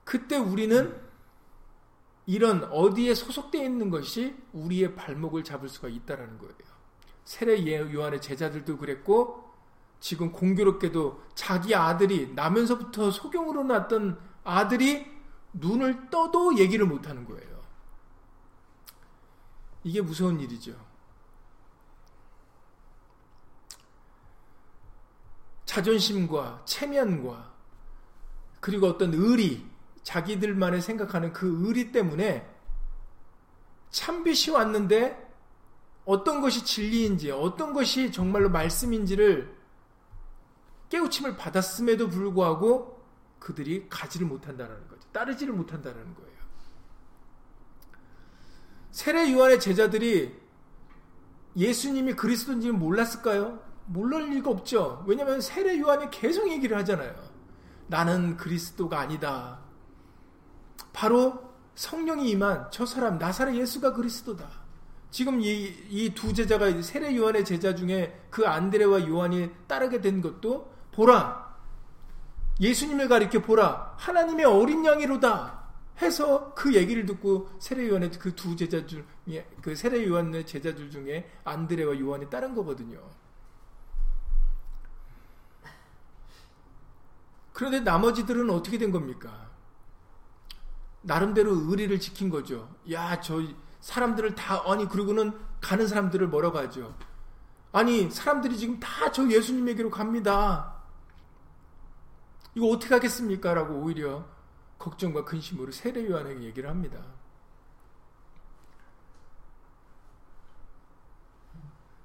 그때 0.03 0.37
우리는 0.37 1.08
이런 2.29 2.63
어디에 2.65 3.15
소속되어 3.15 3.63
있는 3.63 3.89
것이 3.89 4.37
우리의 4.53 4.95
발목을 4.95 5.43
잡을 5.43 5.67
수가 5.67 5.87
있다라는 5.87 6.37
거예요. 6.37 6.53
세례 7.23 7.65
요한의 7.91 8.21
제자들도 8.21 8.77
그랬고 8.77 9.51
지금 9.99 10.31
공교롭게도 10.31 11.23
자기 11.33 11.73
아들이 11.73 12.31
나면서부터 12.35 13.09
소경으로 13.09 13.63
났던 13.63 14.19
아들이 14.43 15.07
눈을 15.53 16.11
떠도 16.11 16.59
얘기를 16.59 16.85
못 16.85 17.09
하는 17.09 17.25
거예요. 17.25 17.63
이게 19.83 19.99
무서운 19.99 20.39
일이죠. 20.39 20.75
자존심과 25.65 26.61
체면과 26.65 27.53
그리고 28.59 28.85
어떤 28.85 29.15
의리, 29.15 29.67
자기들만의 30.09 30.81
생각하는 30.81 31.33
그 31.33 31.67
의리 31.67 31.91
때문에 31.91 32.49
참빛이 33.91 34.55
왔는데 34.55 35.29
어떤 36.03 36.41
것이 36.41 36.65
진리인지, 36.65 37.29
어떤 37.29 37.73
것이 37.73 38.11
정말로 38.11 38.49
말씀인지를 38.49 39.55
깨우침을 40.89 41.37
받았음에도 41.37 42.09
불구하고 42.09 43.05
그들이 43.37 43.87
가지를 43.87 44.25
못한다는 44.25 44.87
거죠. 44.87 45.07
따르지를 45.11 45.53
못한다는 45.53 46.15
거예요. 46.15 46.29
세례 48.89 49.31
요한의 49.31 49.59
제자들이 49.59 50.35
예수님이 51.55 52.13
그리스도인지는 52.13 52.79
몰랐을까요? 52.79 53.63
몰랄 53.85 54.29
리가 54.31 54.49
없죠. 54.49 55.03
왜냐하면 55.07 55.39
세례 55.39 55.79
요한이 55.79 56.09
계속 56.09 56.49
얘기를 56.49 56.75
하잖아요. 56.77 57.13
나는 57.85 58.37
그리스도가 58.37 58.99
아니다. 58.99 59.68
바로 60.93 61.49
성령이 61.75 62.29
임한 62.31 62.67
저 62.71 62.85
사람 62.85 63.17
나사렛 63.17 63.55
예수가 63.55 63.93
그리스도다. 63.93 64.47
지금 65.11 65.39
이두 65.41 66.33
제자가 66.33 66.81
세례 66.81 67.15
요한의 67.15 67.43
제자 67.45 67.73
중에 67.73 68.27
그 68.29 68.45
안드레와 68.47 69.07
요한이 69.07 69.49
따르게 69.67 70.01
된 70.01 70.21
것도 70.21 70.71
보라 70.91 71.49
예수님을 72.59 73.07
가리켜 73.07 73.41
보라 73.41 73.95
하나님의 73.97 74.45
어린 74.45 74.85
양이로다 74.85 75.57
해서 76.01 76.53
그 76.53 76.75
얘기를 76.75 77.05
듣고 77.05 77.49
세례 77.59 77.89
요한의 77.89 78.11
그 78.11 78.35
두 78.35 78.55
제자 78.55 78.85
중에 78.85 79.49
그 79.61 79.75
세례 79.75 80.05
요한의 80.07 80.45
제자들 80.45 80.91
중에 80.91 81.29
안드레와 81.43 81.99
요한이 81.99 82.29
따른 82.29 82.53
거거든요. 82.53 82.99
그런데 87.53 87.79
나머지들은 87.81 88.49
어떻게 88.51 88.77
된 88.77 88.91
겁니까? 88.91 89.48
나름대로 91.01 91.51
의리를 91.53 91.99
지킨 91.99 92.29
거죠. 92.29 92.73
야, 92.91 93.19
저 93.21 93.41
사람들을 93.79 94.35
다, 94.35 94.61
아니, 94.65 94.87
그리고는 94.87 95.37
가는 95.61 95.87
사람들을 95.87 96.27
뭐라고 96.27 96.57
하죠? 96.59 96.95
아니, 97.71 98.09
사람들이 98.09 98.57
지금 98.57 98.79
다 98.79 99.11
저 99.11 99.27
예수님에게로 99.29 99.89
갑니다. 99.89 100.75
이거 102.55 102.67
어떻게 102.67 102.93
하겠습니까? 102.93 103.53
라고 103.53 103.75
오히려 103.75 104.25
걱정과 104.77 105.25
근심으로 105.25 105.71
세례 105.71 106.07
요한에게 106.09 106.43
얘기를 106.43 106.69
합니다. 106.69 106.99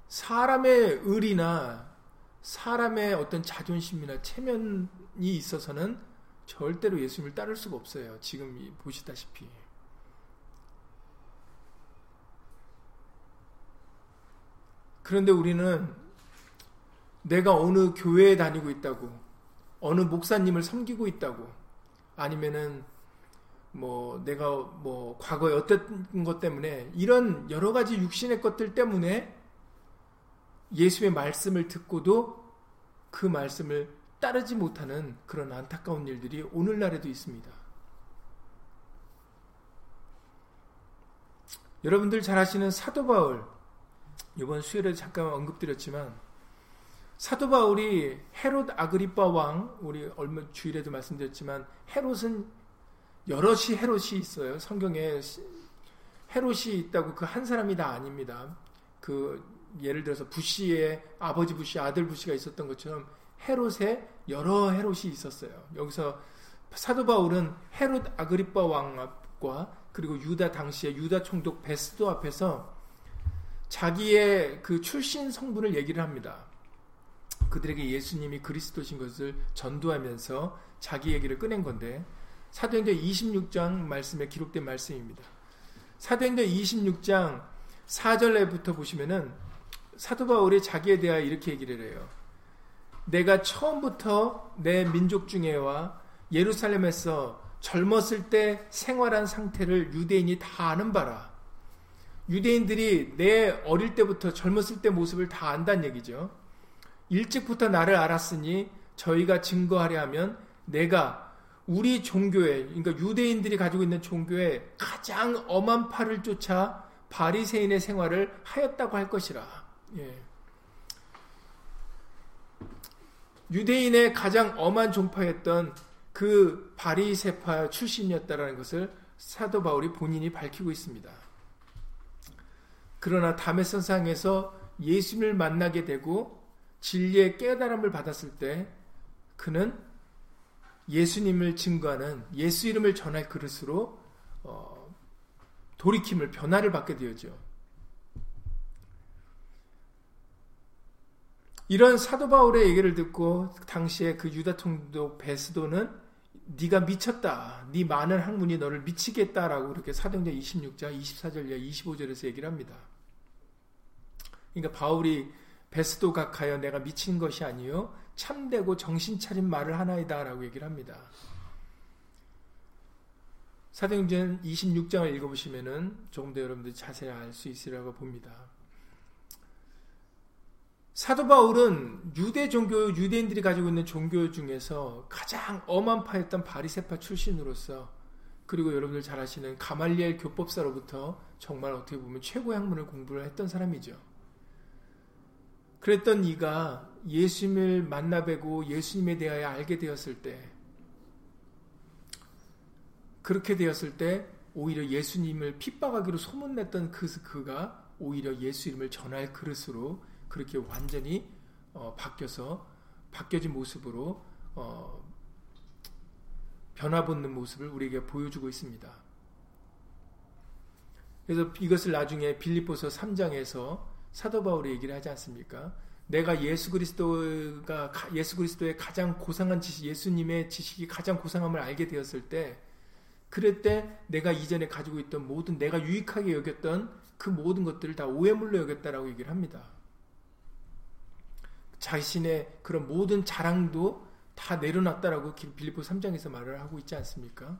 사람의 0.07 1.01
의리나 1.03 1.85
사람의 2.41 3.15
어떤 3.15 3.41
자존심이나 3.43 4.21
체면 4.21 4.87
이 5.17 5.35
있어서는 5.35 5.99
절대로 6.45 6.99
예수님을 6.99 7.35
따를 7.35 7.55
수가 7.55 7.75
없어요. 7.75 8.19
지금 8.19 8.75
보시다시피. 8.79 9.47
그런데 15.03 15.31
우리는 15.31 15.93
내가 17.21 17.55
어느 17.55 17.93
교회에 17.93 18.37
다니고 18.37 18.69
있다고, 18.69 19.09
어느 19.79 20.01
목사님을 20.01 20.63
섬기고 20.63 21.07
있다고, 21.07 21.47
아니면은 22.15 22.83
뭐 23.71 24.23
내가 24.23 24.49
뭐 24.49 25.17
과거에 25.19 25.53
어떤 25.53 26.23
것 26.23 26.39
때문에 26.39 26.91
이런 26.95 27.49
여러 27.51 27.73
가지 27.73 27.97
육신의 27.97 28.41
것들 28.41 28.73
때문에 28.73 29.35
예수의 30.73 31.11
말씀을 31.11 31.67
듣고도 31.67 32.43
그 33.11 33.25
말씀을 33.25 33.89
따르지 34.25 34.55
못하는 34.55 35.15
그런 35.27 35.51
안타까운 35.51 36.07
일들이 36.07 36.41
오늘날에도 36.41 37.07
있습니다. 37.07 37.47
여러분들 41.83 42.23
잘 42.23 42.35
아시는 42.39 42.71
사도 42.71 43.05
바울, 43.05 43.45
이번 44.35 44.63
수요일에 44.63 44.95
잠깐 44.95 45.27
언급드렸지만, 45.27 46.19
사도 47.19 47.51
바울이 47.51 48.19
헤롯 48.43 48.71
아그리빠 48.75 49.27
왕, 49.27 49.77
우리 49.79 50.11
얼마 50.15 50.41
주일에도 50.51 50.89
말씀드렸지만, 50.89 51.67
헤롯은 51.95 52.51
여럿이 53.27 53.77
헤롯이 53.77 54.19
있어요. 54.19 54.57
성경에 54.57 55.21
헤롯이 56.33 56.79
있다고 56.79 57.13
그 57.13 57.25
한 57.25 57.45
사람이 57.45 57.75
다 57.75 57.89
아닙니다. 57.89 58.57
그 58.99 59.47
예를 59.83 60.03
들어서 60.03 60.27
부시의 60.29 61.03
아버지 61.19 61.53
부시, 61.53 61.77
아들 61.77 62.07
부시가 62.07 62.33
있었던 62.33 62.67
것처럼 62.67 63.07
헤롯에 63.47 64.07
여러 64.29 64.71
헤롯이 64.71 65.05
있었어요. 65.05 65.51
여기서 65.75 66.19
사도 66.73 67.05
바울은 67.05 67.53
헤롯 67.79 68.19
아그리빠 68.19 68.65
왕 68.65 68.99
앞과 68.99 69.71
그리고 69.91 70.19
유다 70.19 70.51
당시에 70.51 70.95
유다 70.95 71.23
총독 71.23 71.61
베스도 71.61 72.09
앞에서 72.09 72.73
자기의 73.69 74.61
그 74.61 74.81
출신 74.81 75.31
성분을 75.31 75.75
얘기를 75.75 76.03
합니다. 76.03 76.45
그들에게 77.49 77.89
예수님이 77.89 78.39
그리스도신 78.39 78.97
것을 78.97 79.35
전도하면서 79.53 80.59
자기 80.79 81.13
얘기를 81.13 81.39
꺼낸 81.39 81.63
건데 81.63 82.03
사도행전 82.51 82.95
26장 82.95 83.71
말씀에 83.81 84.27
기록된 84.27 84.63
말씀입니다. 84.63 85.23
사도행전 85.97 86.45
26장 86.45 87.43
4절에부터 87.87 88.75
보시면은 88.75 89.31
사도 89.97 90.27
바울이 90.27 90.61
자기에 90.61 90.99
대하여 90.99 91.21
이렇게 91.21 91.51
얘기를 91.51 91.79
해요. 91.79 92.07
내가 93.05 93.41
처음부터 93.41 94.53
내 94.57 94.85
민족 94.85 95.27
중에와 95.27 95.99
예루살렘에서 96.31 97.41
젊었을 97.59 98.29
때 98.29 98.65
생활한 98.69 99.25
상태를 99.25 99.93
유대인이 99.93 100.37
다 100.39 100.69
아는 100.69 100.91
바라. 100.91 101.31
유대인들이 102.29 103.13
내 103.17 103.49
어릴 103.65 103.95
때부터 103.95 104.33
젊었을 104.33 104.81
때 104.81 104.89
모습을 104.89 105.29
다 105.29 105.49
안다는 105.49 105.85
얘기죠. 105.85 106.29
일찍부터 107.09 107.69
나를 107.69 107.95
알았으니 107.95 108.69
저희가 108.95 109.41
증거하려 109.41 110.01
하면 110.01 110.37
내가 110.65 111.33
우리 111.67 112.03
종교에, 112.03 112.65
그러니까 112.65 112.91
유대인들이 112.91 113.57
가지고 113.57 113.83
있는 113.83 114.01
종교에 114.01 114.73
가장 114.77 115.43
엄한 115.47 115.89
팔을 115.89 116.23
쫓아 116.23 116.83
바리새인의 117.09 117.79
생활을 117.79 118.33
하였다고 118.43 118.97
할 118.97 119.09
것이라. 119.09 119.43
예. 119.97 120.24
유대인의 123.51 124.13
가장 124.13 124.53
엄한 124.57 124.91
종파였던 124.91 125.75
그 126.13 126.73
바리세파 126.77 127.69
출신이었다라는 127.69 128.57
것을 128.57 128.91
사도 129.17 129.61
바울이 129.61 129.91
본인이 129.93 130.31
밝히고 130.31 130.71
있습니다. 130.71 131.09
그러나 132.99 133.35
담의 133.35 133.65
선상에서 133.65 134.59
예수님을 134.79 135.33
만나게 135.35 135.85
되고 135.85 136.43
진리의 136.81 137.37
깨달음을 137.37 137.91
받았을 137.91 138.31
때 138.37 138.67
그는 139.35 139.77
예수님을 140.89 141.55
증거하는 141.55 142.23
예수 142.35 142.67
이름을 142.67 142.95
전할 142.95 143.27
그릇으로 143.27 143.99
어, 144.43 144.95
돌이킴을 145.77 146.31
변화를 146.31 146.71
받게 146.71 146.97
되었죠. 146.97 147.44
이런 151.67 151.97
사도 151.97 152.29
바울의 152.29 152.69
얘기를 152.69 152.93
듣고 152.93 153.53
당시에 153.65 154.15
그 154.17 154.29
유다 154.29 154.57
통도 154.57 155.17
베스도는 155.17 155.89
네가 156.45 156.81
미쳤다. 156.81 157.67
네 157.71 157.83
많은 157.83 158.19
학문이 158.19 158.59
너를 158.59 158.81
미치겠다라고 158.81 159.69
그렇게 159.69 159.91
사도행전 159.91 160.35
26장 160.35 160.99
24절 161.01 161.49
이하 161.49 161.57
25절에서 161.57 162.25
얘기를 162.25 162.47
합니다. 162.47 162.75
그러니까 164.53 164.77
바울이 164.77 165.31
베스도 165.71 166.13
각하여 166.13 166.59
내가 166.59 166.79
미친 166.79 167.17
것이 167.17 167.43
아니요 167.43 167.93
참되고 168.15 168.77
정신 168.77 169.19
차린 169.19 169.49
말을 169.49 169.77
하나이다라고 169.79 170.45
얘기를 170.45 170.67
합니다. 170.67 170.95
사도행전 173.71 174.41
26장을 174.43 175.13
읽어보시면은 175.15 176.07
조금 176.11 176.33
더 176.33 176.41
여러분들이 176.41 176.73
자세히 176.73 177.09
알 177.09 177.33
수 177.33 177.49
있으리라고 177.49 177.91
봅니다. 177.91 178.31
사도 180.95 181.27
바울은 181.27 182.13
유대 182.15 182.47
종교, 182.47 182.87
유대인들이 182.87 183.41
가지고 183.41 183.67
있는 183.67 183.85
종교 183.85 184.31
중에서 184.31 185.07
가장 185.09 185.61
엄한 185.67 186.05
파였던 186.05 186.45
바리세파 186.45 186.99
출신으로서 186.99 187.91
그리고 188.45 188.73
여러분들 188.73 189.01
잘 189.01 189.19
아시는 189.19 189.57
가말리엘 189.57 190.15
교법사로부터 190.15 191.19
정말 191.37 191.73
어떻게 191.73 191.97
보면 191.99 192.21
최고의 192.21 192.59
학문을 192.59 192.85
공부를 192.85 193.25
했던 193.25 193.49
사람이죠. 193.49 193.99
그랬던 195.81 196.21
네가 196.21 196.89
예수님을 197.09 197.83
만나 197.83 198.23
뵈고 198.23 198.67
예수님에 198.67 199.17
대하여 199.17 199.49
알게 199.49 199.77
되었을 199.77 200.21
때 200.21 200.49
그렇게 203.21 203.57
되었을 203.57 203.97
때 203.97 204.29
오히려 204.53 204.85
예수님을 204.85 205.57
핍박하기로 205.59 206.17
소문냈던 206.17 206.91
그 206.91 207.21
그가 207.21 207.83
오히려 207.99 208.33
예수 208.39 208.69
이름을 208.69 208.89
전할 208.89 209.33
그릇으로 209.33 210.01
그렇게 210.35 210.57
완전히 210.57 211.25
어, 211.73 211.95
바뀌어서 211.97 212.67
바뀌어진 213.09 213.53
모습으로 213.53 214.21
어, 214.55 215.01
변화받는 216.75 217.33
모습을 217.33 217.69
우리에게 217.69 218.05
보여주고 218.05 218.49
있습니다. 218.49 218.93
그래서 221.25 221.53
이것을 221.61 221.93
나중에 221.93 222.37
빌립보서 222.37 222.89
3장에서 222.89 223.81
사도 224.11 224.43
바울이 224.43 224.71
얘기를 224.71 224.93
하지 224.93 225.07
않습니까? 225.07 225.73
내가 226.07 226.43
예수 226.43 226.69
그리스도가 226.69 227.93
예수 228.13 228.35
그리스도의 228.35 228.75
가장 228.75 229.17
고상한 229.17 229.61
지식, 229.61 229.85
예수님의 229.85 230.49
지식이 230.49 230.89
가장 230.89 231.17
고상함을 231.21 231.61
알게 231.61 231.87
되었을 231.87 232.27
때, 232.27 232.59
그럴 233.29 233.61
때 233.61 233.99
내가 234.07 234.33
이전에 234.33 234.67
가지고 234.67 234.99
있던 234.99 235.27
모든 235.29 235.57
내가 235.57 235.81
유익하게 235.81 236.33
여겼던 236.33 236.93
그 237.17 237.29
모든 237.29 237.63
것들을 237.63 237.95
다 237.95 238.05
오해물로 238.05 238.57
여겼다라고 238.59 239.07
얘기를 239.07 239.31
합니다. 239.31 239.74
자신의 241.85 242.61
그런 242.63 242.87
모든 242.87 243.23
자랑도 243.23 244.07
다 244.33 244.55
내려놨다라고 244.55 245.35
빌립보 245.35 245.83
3장에서 245.83 246.31
말을 246.31 246.59
하고 246.59 246.79
있지 246.79 246.95
않습니까? 246.95 247.59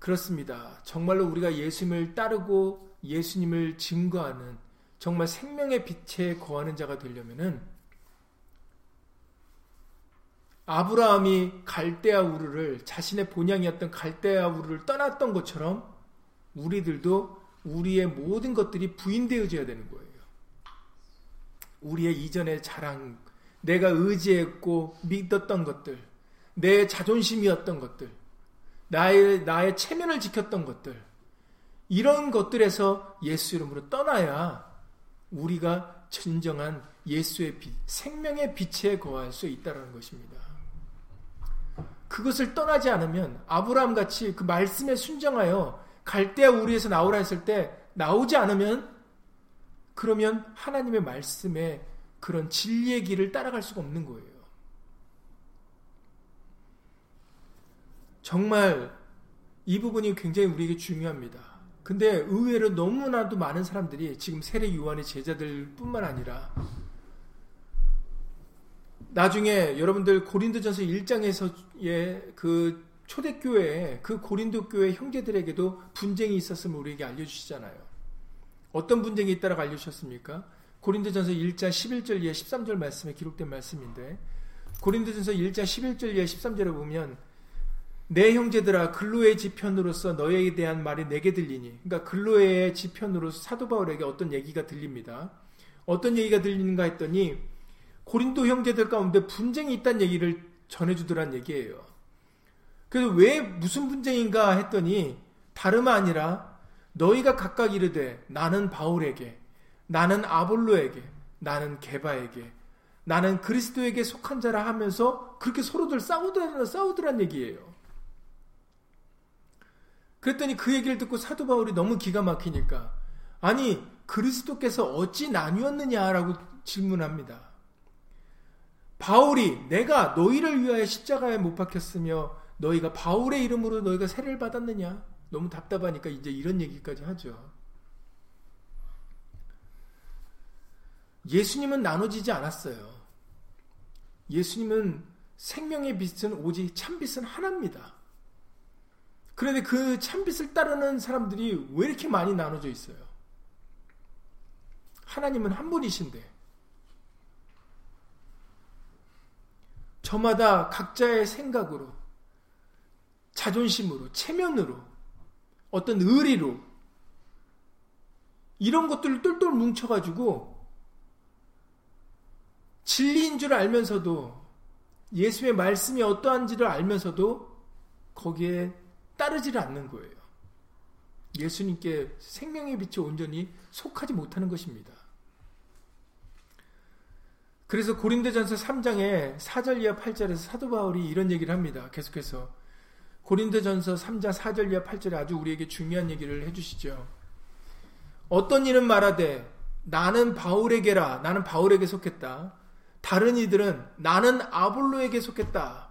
그렇습니다. 0.00 0.80
정말로 0.82 1.24
우리가 1.26 1.54
예수님을 1.54 2.16
따르고 2.16 2.96
예수님을 3.04 3.78
증거하는 3.78 4.58
정말 4.98 5.28
생명의 5.28 5.84
빛에 5.84 6.36
거하는 6.38 6.74
자가 6.74 6.98
되려면은 6.98 7.62
아브라함이 10.66 11.62
갈대아 11.64 12.22
우르를 12.22 12.84
자신의 12.84 13.30
본향이었던 13.30 13.92
갈대아 13.92 14.48
우르를 14.48 14.84
떠났던 14.84 15.32
것처럼 15.32 15.94
우리들도 16.56 17.40
우리의 17.62 18.06
모든 18.06 18.52
것들이 18.52 18.96
부인되어져야 18.96 19.64
되는 19.64 19.88
거예요. 19.88 20.17
우리의 21.80 22.24
이전의 22.24 22.62
자랑, 22.62 23.18
내가 23.60 23.88
의지했고 23.88 24.96
믿었던 25.02 25.64
것들, 25.64 25.98
내 26.54 26.86
자존심이었던 26.86 27.80
것들, 27.80 28.10
나의, 28.88 29.44
나의 29.44 29.76
체면을 29.76 30.20
지켰던 30.20 30.64
것들, 30.64 31.00
이런 31.88 32.30
것들에서 32.30 33.18
예수 33.22 33.56
이름으로 33.56 33.88
떠나야 33.88 34.66
우리가 35.30 36.04
진정한 36.10 36.82
예수의 37.06 37.58
빛, 37.58 37.72
생명의 37.86 38.54
빛에 38.54 38.98
거할 38.98 39.32
수 39.32 39.46
있다는 39.46 39.92
것입니다. 39.92 40.38
그것을 42.08 42.54
떠나지 42.54 42.90
않으면 42.90 43.42
아브라함 43.46 43.94
같이 43.94 44.34
그 44.34 44.44
말씀에 44.44 44.96
순정하여 44.96 45.84
갈대아 46.04 46.50
우리에서 46.50 46.88
나오라 46.88 47.18
했을 47.18 47.44
때 47.44 47.70
나오지 47.94 48.36
않으면 48.36 48.97
그러면 49.98 50.44
하나님의 50.54 51.02
말씀에 51.02 51.84
그런 52.20 52.48
진리의 52.48 53.02
길을 53.02 53.32
따라갈 53.32 53.64
수가 53.64 53.80
없는 53.80 54.04
거예요. 54.04 54.30
정말 58.22 58.96
이 59.66 59.80
부분이 59.80 60.14
굉장히 60.14 60.46
우리에게 60.46 60.76
중요합니다. 60.76 61.40
근데 61.82 62.14
의외로 62.14 62.68
너무나도 62.68 63.36
많은 63.38 63.64
사람들이 63.64 64.16
지금 64.18 64.40
세례 64.40 64.72
요한의 64.72 65.04
제자들 65.04 65.74
뿐만 65.74 66.04
아니라 66.04 66.54
나중에 69.08 69.80
여러분들 69.80 70.26
고린도전서 70.26 70.82
1장에서의 70.82 72.36
그 72.36 72.86
초대교회 73.08 73.98
그 74.04 74.20
고린도 74.20 74.68
교회 74.68 74.92
형제들에게도 74.92 75.82
분쟁이 75.94 76.36
있었음을 76.36 76.78
우리에게 76.78 77.02
알려 77.02 77.24
주시잖아요. 77.24 77.87
어떤 78.78 79.02
분쟁이 79.02 79.32
있다라고 79.32 79.60
알려주셨습니까? 79.60 80.44
고린도전서 80.80 81.32
1장 81.32 81.70
11절 81.70 82.22
이하 82.22 82.32
13절 82.32 82.76
말씀에 82.76 83.12
기록된 83.12 83.48
말씀인데 83.50 84.18
고린도전서 84.80 85.32
1장 85.32 85.64
11절 85.64 86.14
이하 86.14 86.24
13절에 86.24 86.72
보면 86.72 87.16
내 88.06 88.32
형제들아 88.34 88.92
근로의 88.92 89.36
지편으로서 89.36 90.12
너에게 90.12 90.54
대한 90.54 90.84
말이 90.84 91.08
내게 91.08 91.34
들리니 91.34 91.80
그러니까 91.82 92.08
근로의 92.08 92.72
지편으로서 92.72 93.42
사도 93.42 93.68
바울에게 93.68 94.04
어떤 94.04 94.32
얘기가 94.32 94.66
들립니다. 94.66 95.32
어떤 95.84 96.16
얘기가 96.16 96.40
들리는가 96.40 96.84
했더니 96.84 97.36
고린도 98.04 98.46
형제들 98.46 98.88
가운데 98.88 99.26
분쟁이 99.26 99.74
있다는 99.74 100.02
얘기를 100.02 100.40
전해주더란 100.68 101.34
얘기예요. 101.34 101.84
그래서 102.88 103.10
왜 103.10 103.40
무슨 103.40 103.88
분쟁인가 103.88 104.52
했더니 104.52 105.18
다름 105.52 105.88
아니라 105.88 106.57
너희가 106.98 107.36
각각 107.36 107.74
이르되 107.74 108.22
나는 108.26 108.70
바울에게 108.70 109.40
나는 109.86 110.24
아볼로에게 110.24 111.02
나는 111.38 111.78
게바에게 111.80 112.52
나는 113.04 113.40
그리스도에게 113.40 114.04
속한 114.04 114.40
자라 114.40 114.66
하면서 114.66 115.38
그렇게 115.38 115.62
서로들 115.62 116.00
싸우더라 116.00 116.64
싸우더란 116.64 117.20
얘기예요. 117.22 117.58
그랬더니 120.20 120.56
그 120.56 120.74
얘기를 120.74 120.98
듣고 120.98 121.16
사도 121.16 121.46
바울이 121.46 121.72
너무 121.72 121.96
기가 121.96 122.20
막히니까 122.22 122.92
아니 123.40 123.86
그리스도께서 124.06 124.94
어찌 124.94 125.30
나뉘었느냐라고 125.30 126.34
질문합니다. 126.64 127.48
바울이 128.98 129.68
내가 129.68 130.14
너희를 130.16 130.60
위하여 130.62 130.84
십자가에 130.84 131.38
못 131.38 131.54
박혔으며 131.54 132.36
너희가 132.56 132.92
바울의 132.92 133.44
이름으로 133.44 133.82
너희가 133.82 134.08
세례를 134.08 134.38
받았느냐? 134.40 135.02
너무 135.30 135.48
답답하니까 135.48 136.08
이제 136.10 136.30
이런 136.30 136.60
얘기까지 136.60 137.04
하죠. 137.04 137.52
예수님은 141.28 141.82
나눠지지 141.82 142.32
않았어요. 142.32 142.98
예수님은 144.30 145.04
생명의 145.36 145.98
빛은 145.98 146.32
오직 146.44 146.74
참빛은 146.74 147.24
하나입니다. 147.24 147.94
그런데 149.34 149.62
그 149.62 149.98
참빛을 149.98 150.52
따르는 150.52 150.98
사람들이 150.98 151.68
왜 151.72 151.86
이렇게 151.86 152.08
많이 152.08 152.34
나눠져 152.34 152.68
있어요? 152.68 152.96
하나님은 155.04 155.52
한 155.52 155.70
분이신데 155.70 156.38
저마다 160.02 160.68
각자의 160.70 161.26
생각으로 161.26 161.94
자존심으로, 163.34 164.10
체면으로, 164.12 164.87
어떤 165.70 166.00
의리로, 166.00 166.58
이런 168.58 168.88
것들을 168.88 169.22
똘똘 169.22 169.52
뭉쳐가지고, 169.52 170.66
진리인 172.84 173.38
줄 173.38 173.52
알면서도, 173.52 174.46
예수의 175.12 175.54
말씀이 175.54 176.02
어떠한지를 176.02 176.66
알면서도, 176.66 177.56
거기에 178.14 178.72
따르지를 179.16 179.60
않는 179.60 179.88
거예요. 179.88 180.18
예수님께 181.38 182.16
생명의 182.18 182.78
빛이 182.78 183.04
온전히 183.04 183.52
속하지 183.70 184.12
못하는 184.12 184.48
것입니다. 184.48 184.92
그래서 187.66 187.96
고린도전서 187.96 188.54
3장에 188.54 189.36
4절 189.36 189.82
이하 189.82 189.94
8절에서 189.94 190.36
사도 190.36 190.70
바울이 190.70 191.06
이런 191.06 191.30
얘기를 191.30 191.54
합니다. 191.54 191.90
계속해서 191.90 192.50
고린도전서 193.28 193.96
3장 193.96 194.32
4절 194.32 194.72
이하 194.72 194.82
8절에 194.82 195.12
아주 195.12 195.36
우리에게 195.36 195.68
중요한 195.68 196.10
얘기를 196.10 196.46
해주시죠. 196.48 197.06
어떤 198.30 198.64
이는 198.64 198.86
말하되 198.86 199.46
나는 199.84 200.34
바울에게라 200.34 201.18
나는 201.18 201.44
바울에게 201.44 201.84
속했다. 201.84 202.54
다른 203.02 203.36
이들은 203.36 203.84
나는 203.96 204.40
아볼로에게 204.40 205.20
속했다. 205.20 205.90